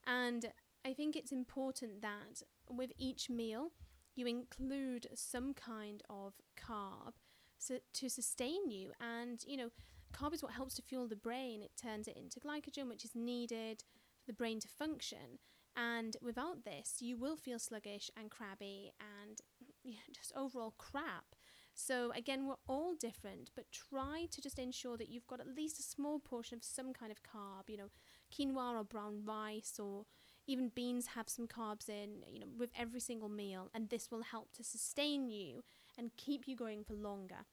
And 0.06 0.48
I 0.86 0.94
think 0.94 1.16
it's 1.16 1.32
important 1.32 2.02
that 2.02 2.42
with 2.70 2.92
each 2.98 3.30
meal, 3.30 3.72
you 4.16 4.28
include 4.28 5.08
some 5.14 5.54
kind 5.54 6.04
of 6.10 6.34
carb 6.58 7.14
so 7.62 7.78
to 7.94 8.10
sustain 8.10 8.70
you. 8.70 8.92
And, 9.00 9.44
you 9.46 9.56
know, 9.56 9.70
carb 10.14 10.34
is 10.34 10.42
what 10.42 10.54
helps 10.54 10.76
to 10.76 10.82
fuel 10.82 11.08
the 11.08 11.16
brain, 11.16 11.62
it 11.62 11.72
turns 11.82 12.08
it 12.08 12.18
into 12.18 12.40
glycogen, 12.40 12.90
which 12.90 13.06
is 13.06 13.16
needed 13.16 13.84
for 14.20 14.28
the 14.28 14.34
brain 14.34 14.60
to 14.60 14.68
function. 14.68 15.40
And 15.76 16.18
without 16.22 16.66
this, 16.66 16.98
you 17.00 17.18
will 17.18 17.38
feel 17.38 17.60
sluggish 17.60 18.10
and 18.18 18.30
crabby 18.30 18.92
and 19.00 19.40
just 20.14 20.34
overall 20.36 20.74
crap. 20.78 21.36
So, 21.74 22.12
again, 22.16 22.48
we're 22.48 22.56
all 22.68 22.94
different, 23.00 23.50
but 23.56 23.72
try 23.72 24.28
to 24.32 24.42
just 24.42 24.60
ensure 24.60 24.98
that 24.98 25.10
you've 25.10 25.28
got 25.28 25.40
at 25.40 25.48
least 25.48 25.80
a 25.80 25.84
small 25.84 26.20
portion 26.20 26.58
of 26.58 26.64
some 26.64 26.94
kind 26.94 27.12
of 27.12 27.24
carb, 27.24 27.70
you 27.70 27.78
know, 27.78 27.90
quinoa 28.32 28.80
or 28.80 28.84
brown 28.84 29.24
rice 29.26 29.80
or 29.80 30.06
even 30.48 30.72
beans 30.74 31.08
have 31.08 31.30
some 31.30 31.48
carbs 31.48 31.88
in, 31.88 32.24
you 32.28 32.40
know, 32.40 32.48
with 32.58 32.72
every 32.78 33.00
single 33.00 33.30
meal, 33.30 33.70
and 33.74 33.90
this 33.90 34.12
will 34.12 34.24
help 34.24 34.52
to 34.54 34.64
sustain 34.64 35.30
you 35.30 35.64
and 35.98 36.18
keep 36.18 36.48
you 36.48 36.56
going 36.56 36.84
for 36.84 36.94
longer. 36.94 37.46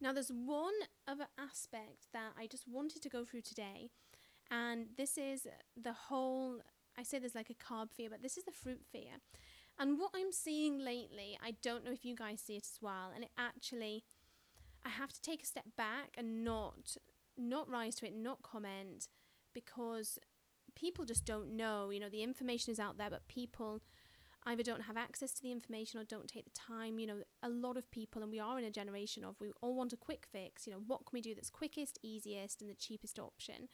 Now, 0.00 0.12
there's 0.12 0.30
one 0.30 0.74
other 1.06 1.26
aspect 1.38 2.06
that 2.12 2.32
I 2.38 2.46
just 2.46 2.66
wanted 2.68 3.02
to 3.02 3.08
go 3.08 3.24
through 3.24 3.42
today, 3.42 3.90
and 4.50 4.86
this 4.96 5.18
is 5.18 5.46
the 5.80 5.92
whole 5.92 6.62
I 6.98 7.04
say 7.04 7.20
there's 7.20 7.34
like 7.34 7.50
a 7.50 7.54
carb 7.54 7.92
fear, 7.92 8.08
but 8.10 8.22
this 8.22 8.36
is 8.36 8.44
the 8.44 8.50
fruit 8.50 8.80
fear. 8.90 9.20
And 9.78 9.98
what 9.98 10.10
I'm 10.14 10.32
seeing 10.32 10.78
lately, 10.78 11.38
I 11.42 11.54
don't 11.62 11.84
know 11.84 11.92
if 11.92 12.04
you 12.04 12.16
guys 12.16 12.40
see 12.40 12.56
it 12.56 12.64
as 12.64 12.78
well, 12.80 13.12
and 13.14 13.22
it 13.24 13.30
actually 13.38 14.04
I 14.84 14.90
have 14.90 15.12
to 15.12 15.20
take 15.20 15.42
a 15.42 15.46
step 15.46 15.66
back 15.76 16.14
and 16.16 16.44
not 16.44 16.96
not 17.36 17.68
rise 17.68 17.94
to 17.96 18.06
it, 18.06 18.14
not 18.16 18.42
comment 18.42 19.08
because 19.52 20.18
people 20.74 21.04
just 21.04 21.24
don't 21.24 21.56
know. 21.56 21.90
You 21.90 22.00
know, 22.00 22.08
the 22.08 22.22
information 22.22 22.72
is 22.72 22.80
out 22.80 22.98
there, 22.98 23.10
but 23.10 23.28
people 23.28 23.80
either 24.46 24.62
don't 24.62 24.82
have 24.82 24.96
access 24.96 25.32
to 25.34 25.42
the 25.42 25.52
information 25.52 26.00
or 26.00 26.04
don't 26.04 26.26
take 26.28 26.44
the 26.44 26.58
time. 26.58 26.98
You 26.98 27.06
know, 27.06 27.22
a 27.42 27.48
lot 27.48 27.76
of 27.76 27.90
people, 27.90 28.22
and 28.22 28.30
we 28.30 28.40
are 28.40 28.58
in 28.58 28.64
a 28.64 28.70
generation 28.70 29.24
of, 29.24 29.36
we 29.40 29.50
all 29.60 29.74
want 29.74 29.92
a 29.92 29.96
quick 29.96 30.26
fix. 30.30 30.66
You 30.66 30.72
know, 30.72 30.82
what 30.86 31.06
can 31.06 31.14
we 31.14 31.20
do 31.20 31.34
that's 31.34 31.50
quickest, 31.50 31.98
easiest, 32.02 32.60
and 32.60 32.70
the 32.70 32.74
cheapest 32.74 33.18
option? 33.18 33.68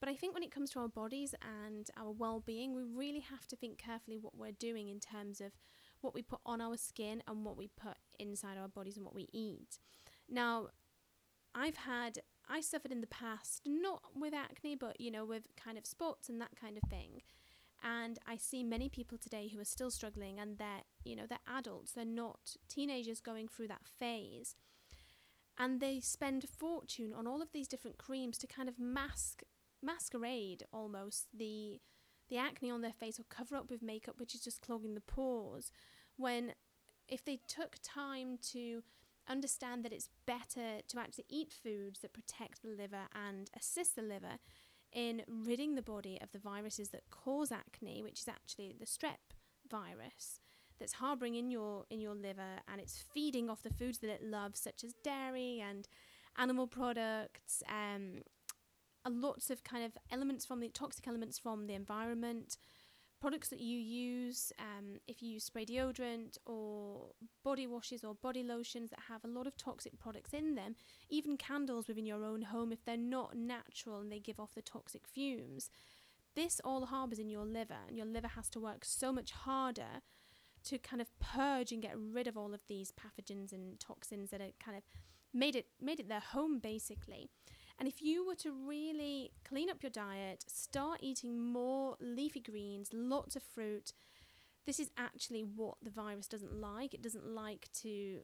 But 0.00 0.08
I 0.08 0.14
think 0.14 0.34
when 0.34 0.42
it 0.42 0.52
comes 0.52 0.70
to 0.70 0.80
our 0.80 0.88
bodies 0.88 1.34
and 1.42 1.88
our 1.96 2.12
well 2.12 2.40
being, 2.40 2.74
we 2.74 2.82
really 2.82 3.20
have 3.20 3.46
to 3.48 3.56
think 3.56 3.78
carefully 3.78 4.18
what 4.18 4.36
we're 4.36 4.52
doing 4.52 4.88
in 4.88 5.00
terms 5.00 5.40
of 5.40 5.52
what 6.00 6.14
we 6.14 6.22
put 6.22 6.40
on 6.46 6.60
our 6.60 6.76
skin 6.76 7.22
and 7.26 7.44
what 7.44 7.56
we 7.56 7.68
put 7.68 7.96
inside 8.18 8.58
our 8.58 8.68
bodies 8.68 8.96
and 8.96 9.04
what 9.04 9.14
we 9.14 9.28
eat. 9.32 9.78
Now, 10.28 10.68
I've 11.54 11.78
had, 11.78 12.20
I 12.48 12.60
suffered 12.60 12.92
in 12.92 13.00
the 13.00 13.06
past, 13.08 13.62
not 13.66 14.02
with 14.14 14.34
acne, 14.34 14.76
but 14.76 15.00
you 15.00 15.10
know, 15.10 15.24
with 15.24 15.48
kind 15.56 15.76
of 15.76 15.86
spots 15.86 16.28
and 16.28 16.40
that 16.40 16.52
kind 16.60 16.76
of 16.76 16.88
thing. 16.88 17.22
And 17.82 18.18
I 18.26 18.36
see 18.36 18.64
many 18.64 18.88
people 18.88 19.18
today 19.18 19.48
who 19.48 19.60
are 19.60 19.64
still 19.64 19.90
struggling 19.90 20.38
and 20.38 20.58
they're, 20.58 20.82
you 21.04 21.14
know, 21.14 21.26
they're 21.28 21.38
adults, 21.48 21.92
they're 21.92 22.04
not 22.04 22.56
teenagers 22.68 23.20
going 23.20 23.48
through 23.48 23.68
that 23.68 23.86
phase. 23.98 24.56
And 25.58 25.80
they 25.80 25.98
spend 26.00 26.44
a 26.44 26.48
fortune 26.48 27.12
on 27.12 27.26
all 27.26 27.42
of 27.42 27.52
these 27.52 27.68
different 27.68 27.98
creams 27.98 28.38
to 28.38 28.46
kind 28.46 28.68
of 28.68 28.78
mask 28.78 29.42
masquerade 29.82 30.64
almost 30.72 31.26
the 31.36 31.80
the 32.28 32.36
acne 32.36 32.70
on 32.70 32.82
their 32.82 32.92
face 32.92 33.18
or 33.18 33.24
cover 33.30 33.56
up 33.56 33.70
with 33.70 33.82
makeup 33.82 34.18
which 34.18 34.34
is 34.34 34.40
just 34.40 34.60
clogging 34.60 34.94
the 34.94 35.00
pores 35.00 35.70
when 36.16 36.52
if 37.08 37.24
they 37.24 37.40
took 37.48 37.76
time 37.82 38.38
to 38.42 38.82
understand 39.28 39.84
that 39.84 39.92
it's 39.92 40.10
better 40.26 40.80
to 40.88 40.98
actually 40.98 41.24
eat 41.28 41.52
foods 41.52 42.00
that 42.00 42.12
protect 42.12 42.62
the 42.62 42.68
liver 42.68 43.06
and 43.14 43.50
assist 43.56 43.94
the 43.96 44.02
liver 44.02 44.38
in 44.92 45.22
ridding 45.28 45.74
the 45.74 45.82
body 45.82 46.18
of 46.22 46.32
the 46.32 46.38
viruses 46.38 46.88
that 46.90 47.02
cause 47.10 47.52
acne 47.52 48.02
which 48.02 48.20
is 48.20 48.28
actually 48.28 48.74
the 48.78 48.86
strep 48.86 49.36
virus 49.70 50.40
that's 50.78 50.94
harboring 50.94 51.34
in 51.34 51.50
your 51.50 51.84
in 51.90 52.00
your 52.00 52.14
liver 52.14 52.60
and 52.70 52.80
it's 52.80 53.04
feeding 53.12 53.50
off 53.50 53.62
the 53.62 53.72
foods 53.72 53.98
that 53.98 54.10
it 54.10 54.22
loves 54.22 54.60
such 54.60 54.82
as 54.82 54.94
dairy 55.04 55.62
and 55.66 55.88
animal 56.38 56.66
products 56.66 57.62
um, 57.68 58.22
lots 59.08 59.50
of 59.50 59.64
kind 59.64 59.84
of 59.84 59.92
elements 60.10 60.44
from 60.46 60.60
the 60.60 60.68
toxic 60.68 61.06
elements 61.06 61.38
from 61.38 61.66
the 61.66 61.74
environment, 61.74 62.56
products 63.20 63.48
that 63.48 63.60
you 63.60 63.78
use, 63.78 64.52
um, 64.58 64.96
if 65.06 65.22
you 65.22 65.30
use 65.30 65.44
spray 65.44 65.64
deodorant 65.64 66.38
or 66.46 67.10
body 67.44 67.66
washes 67.66 68.04
or 68.04 68.14
body 68.14 68.42
lotions 68.42 68.90
that 68.90 69.00
have 69.08 69.24
a 69.24 69.28
lot 69.28 69.46
of 69.46 69.56
toxic 69.56 69.98
products 69.98 70.32
in 70.32 70.54
them, 70.54 70.76
even 71.08 71.36
candles 71.36 71.88
within 71.88 72.06
your 72.06 72.24
own 72.24 72.42
home, 72.42 72.72
if 72.72 72.84
they're 72.84 72.96
not 72.96 73.36
natural 73.36 74.00
and 74.00 74.12
they 74.12 74.20
give 74.20 74.38
off 74.38 74.54
the 74.54 74.62
toxic 74.62 75.06
fumes, 75.08 75.70
this 76.36 76.60
all 76.64 76.86
harbours 76.86 77.18
in 77.18 77.28
your 77.28 77.44
liver, 77.44 77.78
and 77.88 77.96
your 77.96 78.06
liver 78.06 78.28
has 78.28 78.48
to 78.50 78.60
work 78.60 78.84
so 78.84 79.12
much 79.12 79.32
harder 79.32 80.02
to 80.64 80.78
kind 80.78 81.00
of 81.00 81.08
purge 81.18 81.72
and 81.72 81.82
get 81.82 81.96
rid 81.96 82.26
of 82.26 82.36
all 82.36 82.54
of 82.54 82.60
these 82.68 82.92
pathogens 82.92 83.52
and 83.52 83.80
toxins 83.80 84.30
that 84.30 84.40
are 84.40 84.52
kind 84.62 84.76
of 84.76 84.82
made 85.32 85.56
it 85.56 85.66
made 85.80 86.00
it 86.00 86.08
their 86.08 86.20
home 86.20 86.58
basically. 86.58 87.30
And 87.78 87.86
if 87.86 88.02
you 88.02 88.26
were 88.26 88.34
to 88.36 88.52
really 88.52 89.30
clean 89.48 89.70
up 89.70 89.82
your 89.82 89.90
diet, 89.90 90.44
start 90.48 90.98
eating 91.00 91.38
more 91.40 91.96
leafy 92.00 92.40
greens, 92.40 92.90
lots 92.92 93.36
of 93.36 93.42
fruit, 93.42 93.92
this 94.66 94.80
is 94.80 94.90
actually 94.98 95.42
what 95.42 95.76
the 95.82 95.90
virus 95.90 96.26
doesn't 96.26 96.60
like. 96.60 96.92
It 96.92 97.02
doesn't 97.02 97.26
like 97.26 97.68
to 97.82 98.20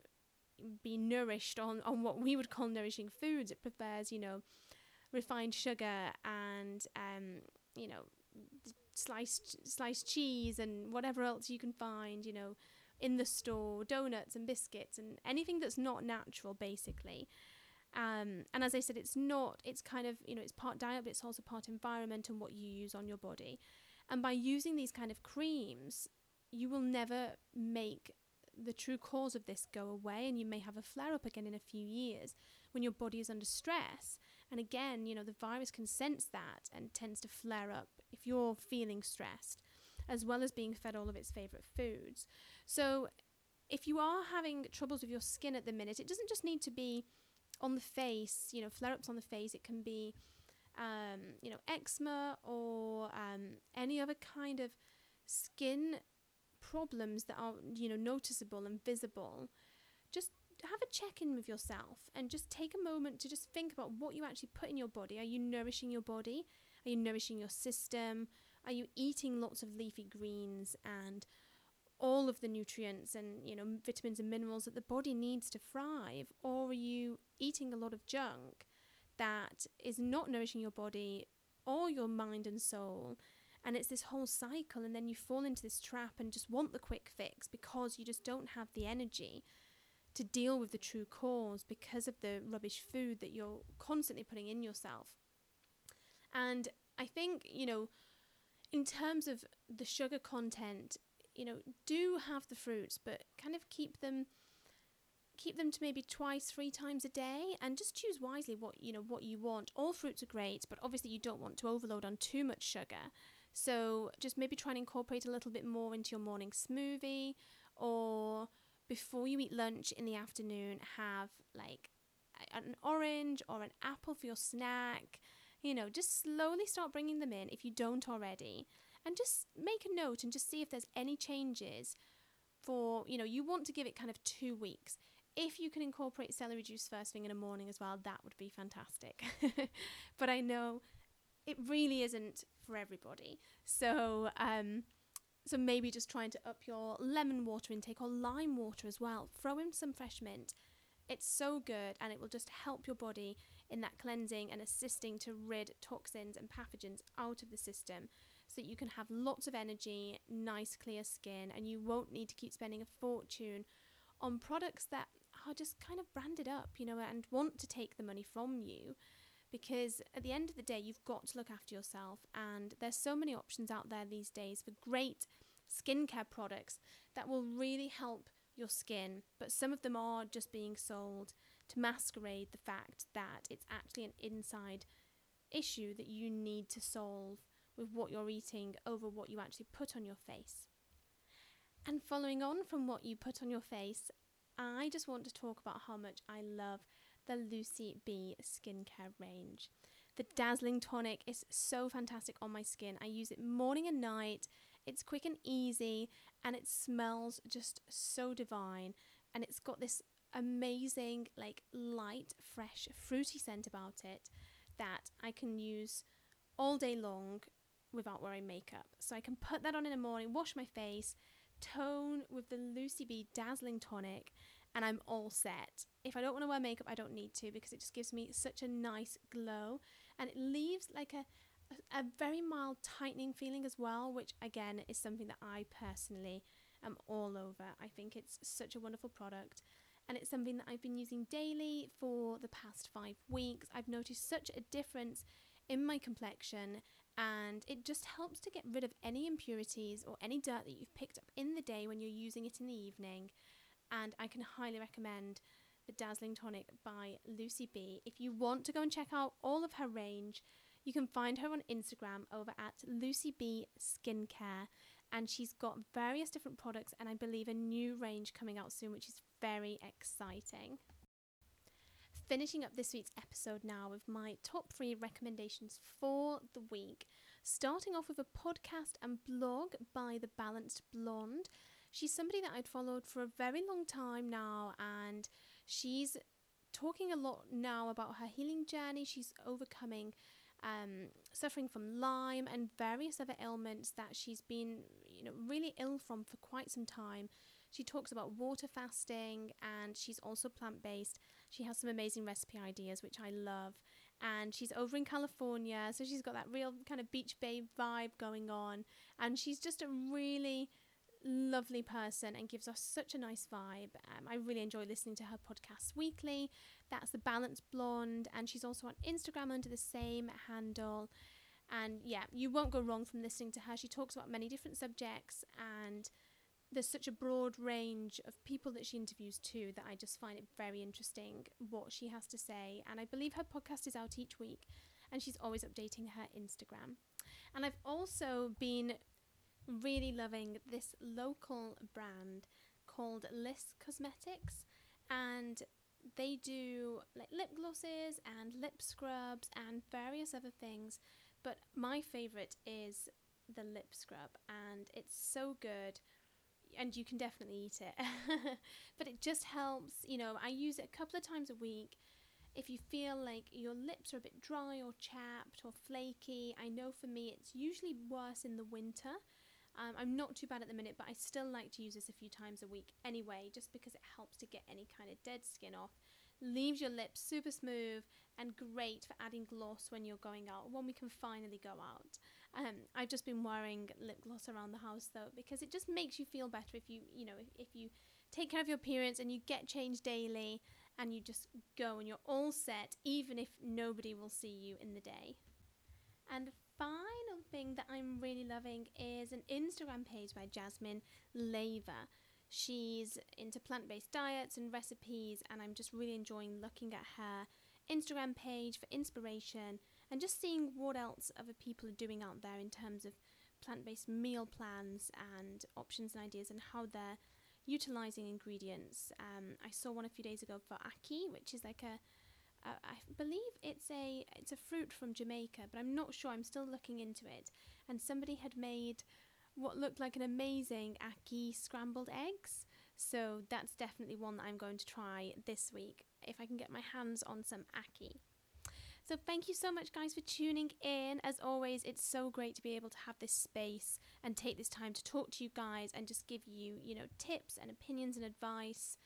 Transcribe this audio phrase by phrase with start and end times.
[0.83, 3.51] be nourished on, on what we would call nourishing foods.
[3.51, 4.43] It prefers, you know,
[5.13, 7.43] refined sugar and, um,
[7.75, 8.03] you know,
[8.95, 12.57] sliced sliced cheese and whatever else you can find, you know,
[13.01, 17.29] in the store, donuts and biscuits and anything that's not natural, basically.
[17.97, 21.05] Um, and as I said, it's not, it's kind of, you know, it's part diet,
[21.05, 23.59] but it's also part environment and what you use on your body.
[24.11, 26.09] And by using these kind of creams,
[26.51, 28.11] you will never make
[28.63, 30.29] the true cause of this go away.
[30.29, 32.35] And you may have a flare up again in a few years
[32.73, 34.19] when your body is under stress.
[34.51, 38.27] And again, you know, the virus can sense that and tends to flare up if
[38.27, 39.63] you're feeling stressed,
[40.09, 42.27] as well as being fed all of its favorite foods.
[42.67, 43.09] So
[43.71, 46.61] if you are having troubles with your skin at the minute, it doesn't just need
[46.63, 47.05] to be
[47.61, 49.55] on the face, you know, flare ups on the face.
[49.55, 50.15] It can be,
[50.79, 54.71] um, you know, eczema or um, any other kind of
[55.27, 55.97] skin
[56.61, 59.49] problems that are, you know, noticeable and visible.
[60.13, 60.31] Just
[60.63, 63.93] have a check in with yourself and just take a moment to just think about
[63.99, 65.19] what you actually put in your body.
[65.19, 66.45] Are you nourishing your body?
[66.87, 68.29] Are you nourishing your system?
[68.67, 71.27] Are you eating lots of leafy greens and
[72.05, 75.59] all of the nutrients and you know vitamins and minerals that the body needs to
[75.59, 78.67] thrive or are you eating a lot of junk
[79.17, 81.25] that is not nourishing your body
[81.65, 83.17] or your mind and soul?
[83.65, 86.75] And it's this whole cycle and then you fall into this trap and just want
[86.75, 89.43] the quick fix because you just don't have the energy
[90.13, 94.49] to deal with the true cause because of the rubbish food that you're constantly putting
[94.49, 95.07] in yourself.
[96.35, 97.89] And i think you know
[98.73, 100.97] in terms of the sugar content
[101.35, 104.27] you know, do have the fruits, but kind of keep them
[105.37, 108.93] keep them to maybe twice, three times a day and just choose wisely what you
[108.93, 109.71] know what you want.
[109.75, 113.11] All fruits are great, but obviously you don't want to overload on too much sugar.
[113.53, 117.35] So just maybe try and incorporate a little bit more into your morning smoothie
[117.77, 118.49] or
[118.89, 121.91] before you eat lunch in the afternoon, have like
[122.53, 125.21] an orange or an apple for your snack.
[125.63, 128.67] You know, just slowly start bringing them in if you don't already
[129.07, 131.97] and just make a note and just see if there's any changes
[132.63, 134.97] for, you know, you want to give it kind of two weeks.
[135.37, 138.37] If you can incorporate celery juice first thing in the morning as well, that would
[138.39, 139.25] be fantastic.
[140.19, 140.83] but I know
[141.47, 143.41] it really isn't for everybody.
[143.65, 144.85] So, um,
[145.47, 149.29] so maybe just trying to up your lemon water intake or lime water as well.
[149.43, 150.55] Throw in some fresh mint.
[151.09, 153.37] It's so good and it will just help your body
[153.69, 158.09] in that cleansing and assisting to rid toxins and pathogens out of the system
[158.55, 162.29] so that you can have lots of energy, nice clear skin, and you won't need
[162.29, 163.65] to keep spending a fortune
[164.21, 165.09] on products that
[165.47, 168.61] are just kind of branded up, you know, and want to take the money from
[168.61, 168.95] you.
[169.51, 172.97] Because at the end of the day, you've got to look after yourself, and there's
[172.97, 175.27] so many options out there these days for great
[175.71, 176.79] skincare products
[177.17, 181.33] that will really help your skin, but some of them are just being sold
[181.69, 184.87] to masquerade the fact that it's actually an inside
[185.51, 187.39] issue that you need to solve
[187.77, 190.69] with what you're eating over what you actually put on your face.
[191.87, 194.11] And following on from what you put on your face,
[194.59, 196.81] I just want to talk about how much I love
[197.27, 199.69] the Lucy Bee skincare range.
[200.17, 202.97] The Dazzling Tonic is so fantastic on my skin.
[203.03, 204.47] I use it morning and night.
[204.87, 206.09] It's quick and easy
[206.45, 208.95] and it smells just so divine.
[209.35, 214.31] And it's got this amazing, like light, fresh, fruity scent about it
[214.79, 216.05] that I can use
[216.59, 217.41] all day long
[217.95, 218.87] without wearing makeup.
[218.99, 221.17] So I can put that on in the morning, wash my face,
[221.61, 224.33] tone with the Lucy Bee Dazzling Tonic,
[224.75, 225.87] and I'm all set.
[226.05, 228.13] If I don't want to wear makeup, I don't need to because it just gives
[228.13, 229.81] me such a nice glow
[230.19, 231.25] and it leaves like a,
[231.73, 236.43] a, a very mild tightening feeling as well, which again is something that I personally
[236.85, 237.71] am all over.
[237.81, 239.63] I think it's such a wonderful product
[240.09, 243.69] and it's something that I've been using daily for the past five weeks.
[243.75, 245.25] I've noticed such a difference
[245.69, 246.83] in my complexion
[247.17, 250.95] and it just helps to get rid of any impurities or any dirt that you've
[250.95, 253.31] picked up in the day when you're using it in the evening.
[253.93, 255.41] And I can highly recommend
[255.87, 258.01] the Dazzling Tonic by Lucy Bee.
[258.05, 260.43] If you want to go and check out all of her range,
[260.85, 264.69] you can find her on Instagram over at Lucy Bee Skincare.
[265.13, 268.91] And she's got various different products and I believe a new range coming out soon,
[268.91, 270.79] which is very exciting.
[272.29, 277.05] Finishing up this week's episode now with my top three recommendations for the week.
[277.43, 281.51] Starting off with a podcast and blog by The Balanced Blonde.
[281.91, 285.29] She's somebody that I'd followed for a very long time now, and
[285.67, 286.17] she's
[286.73, 289.05] talking a lot now about her healing journey.
[289.05, 290.15] She's overcoming
[290.63, 294.79] um, suffering from Lyme and various other ailments that she's been,
[295.15, 297.29] you know, really ill from for quite some time.
[297.71, 301.19] She talks about water fasting and she's also plant based.
[301.55, 303.75] She has some amazing recipe ideas, which I love.
[304.23, 308.11] And she's over in California, so she's got that real kind of beach babe vibe
[308.19, 308.85] going on.
[309.19, 310.71] And she's just a really
[311.25, 313.95] lovely person and gives us such a nice vibe.
[314.17, 316.51] Um, I really enjoy listening to her podcasts weekly.
[316.91, 321.11] That's the Balanced Blonde, and she's also on Instagram under the same handle.
[321.71, 323.77] And yeah, you won't go wrong from listening to her.
[323.77, 326.09] She talks about many different subjects and
[326.75, 330.39] there's such a broad range of people that she interviews too that I just find
[330.39, 332.83] it very interesting what she has to say.
[332.91, 334.67] And I believe her podcast is out each week
[335.13, 336.97] and she's always updating her Instagram.
[337.55, 338.95] And I've also been
[339.67, 342.47] really loving this local brand
[342.87, 344.65] called Lyss Cosmetics
[345.11, 345.63] and
[346.17, 351.01] they do like lip glosses and lip scrubs and various other things
[351.43, 353.09] but my favorite is
[353.55, 356.01] the lip scrub and it's so good
[356.79, 357.95] and you can definitely eat it.
[358.99, 361.97] but it just helps, you know, I use it a couple of times a week.
[362.55, 366.69] If you feel like your lips are a bit dry or chapped or flaky, I
[366.69, 369.11] know for me it's usually worse in the winter.
[369.77, 372.09] Um, I'm not too bad at the minute, but I still like to use this
[372.09, 375.17] a few times a week anyway, just because it helps to get any kind of
[375.25, 375.91] dead skin off.
[376.41, 378.05] Leaves your lips super smooth
[378.39, 382.19] and great for adding gloss when you're going out, when we can finally go out.
[382.57, 386.19] Um, I've just been wearing lip gloss around the house though because it just makes
[386.19, 387.91] you feel better if you, you know, if, if you
[388.31, 390.61] take care of your appearance and you get changed daily
[390.99, 394.95] and you just go and you're all set even if nobody will see you in
[394.95, 395.37] the day.
[396.33, 401.03] And final thing that I'm really loving is an Instagram page by Jasmine
[401.37, 402.09] Leyva.
[402.49, 407.47] She's into plant based diets and recipes, and I'm just really enjoying looking at her
[407.91, 412.59] Instagram page for inspiration and just seeing what else other people are doing out there
[412.61, 413.13] in terms of
[413.65, 417.19] plant based meal plans and options and ideas and how they're
[417.67, 419.11] utilizing ingredients.
[419.19, 421.99] Um, I saw one a few days ago for ackee, which is like a
[422.67, 426.31] I believe it's a it's a fruit from Jamaica, but I'm not sure.
[426.31, 427.51] I'm still looking into it.
[427.89, 429.03] And somebody had made
[429.55, 432.65] what looked like an amazing ackee scrambled eggs.
[432.97, 436.71] So that's definitely one that I'm going to try this week if I can get
[436.71, 438.21] my hands on some ackee.
[439.07, 441.21] So thank you so much, guys, for tuning in.
[441.23, 444.71] As always, it's so great to be able to have this space and take this
[444.71, 448.17] time to talk to you guys and just give you, you know, tips and opinions
[448.17, 448.97] and advice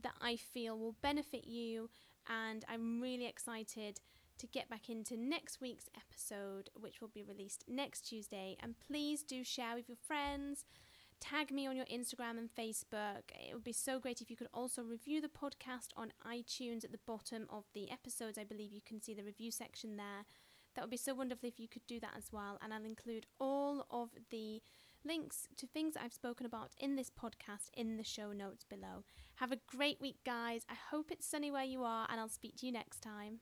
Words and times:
that 0.00 0.14
I 0.20 0.36
feel 0.36 0.78
will 0.78 0.94
benefit 1.02 1.48
you. 1.48 1.90
And 2.28 2.64
I'm 2.68 3.00
really 3.00 3.26
excited 3.26 4.00
to 4.38 4.46
get 4.46 4.70
back 4.70 4.88
into 4.88 5.16
next 5.16 5.60
week's 5.60 5.88
episode, 5.96 6.70
which 6.78 7.00
will 7.00 7.10
be 7.12 7.24
released 7.24 7.64
next 7.66 8.02
Tuesday. 8.02 8.56
And 8.62 8.76
please 8.78 9.24
do 9.24 9.42
share 9.42 9.74
with 9.74 9.88
your 9.88 9.98
friends 10.06 10.64
Tag 11.30 11.50
me 11.50 11.66
on 11.66 11.74
your 11.74 11.86
Instagram 11.86 12.36
and 12.36 12.50
Facebook. 12.54 13.22
It 13.32 13.54
would 13.54 13.64
be 13.64 13.72
so 13.72 13.98
great 13.98 14.20
if 14.20 14.30
you 14.30 14.36
could 14.36 14.50
also 14.52 14.82
review 14.82 15.22
the 15.22 15.28
podcast 15.28 15.88
on 15.96 16.12
iTunes 16.22 16.84
at 16.84 16.92
the 16.92 17.00
bottom 17.06 17.46
of 17.48 17.64
the 17.72 17.90
episodes. 17.90 18.36
I 18.36 18.44
believe 18.44 18.74
you 18.74 18.82
can 18.84 19.00
see 19.00 19.14
the 19.14 19.22
review 19.22 19.50
section 19.50 19.96
there. 19.96 20.26
That 20.74 20.82
would 20.82 20.90
be 20.90 20.98
so 20.98 21.14
wonderful 21.14 21.48
if 21.48 21.58
you 21.58 21.66
could 21.66 21.86
do 21.86 21.98
that 22.00 22.12
as 22.14 22.26
well. 22.30 22.58
And 22.62 22.74
I'll 22.74 22.84
include 22.84 23.24
all 23.40 23.86
of 23.90 24.10
the 24.30 24.60
links 25.02 25.48
to 25.56 25.66
things 25.66 25.94
I've 25.96 26.12
spoken 26.12 26.44
about 26.44 26.72
in 26.78 26.94
this 26.94 27.08
podcast 27.08 27.70
in 27.72 27.96
the 27.96 28.04
show 28.04 28.32
notes 28.32 28.66
below. 28.68 29.04
Have 29.36 29.50
a 29.50 29.60
great 29.66 30.02
week, 30.02 30.18
guys. 30.26 30.66
I 30.68 30.74
hope 30.90 31.10
it's 31.10 31.26
sunny 31.26 31.50
where 31.50 31.64
you 31.64 31.84
are, 31.84 32.06
and 32.10 32.20
I'll 32.20 32.28
speak 32.28 32.56
to 32.56 32.66
you 32.66 32.72
next 32.72 33.00
time. 33.00 33.38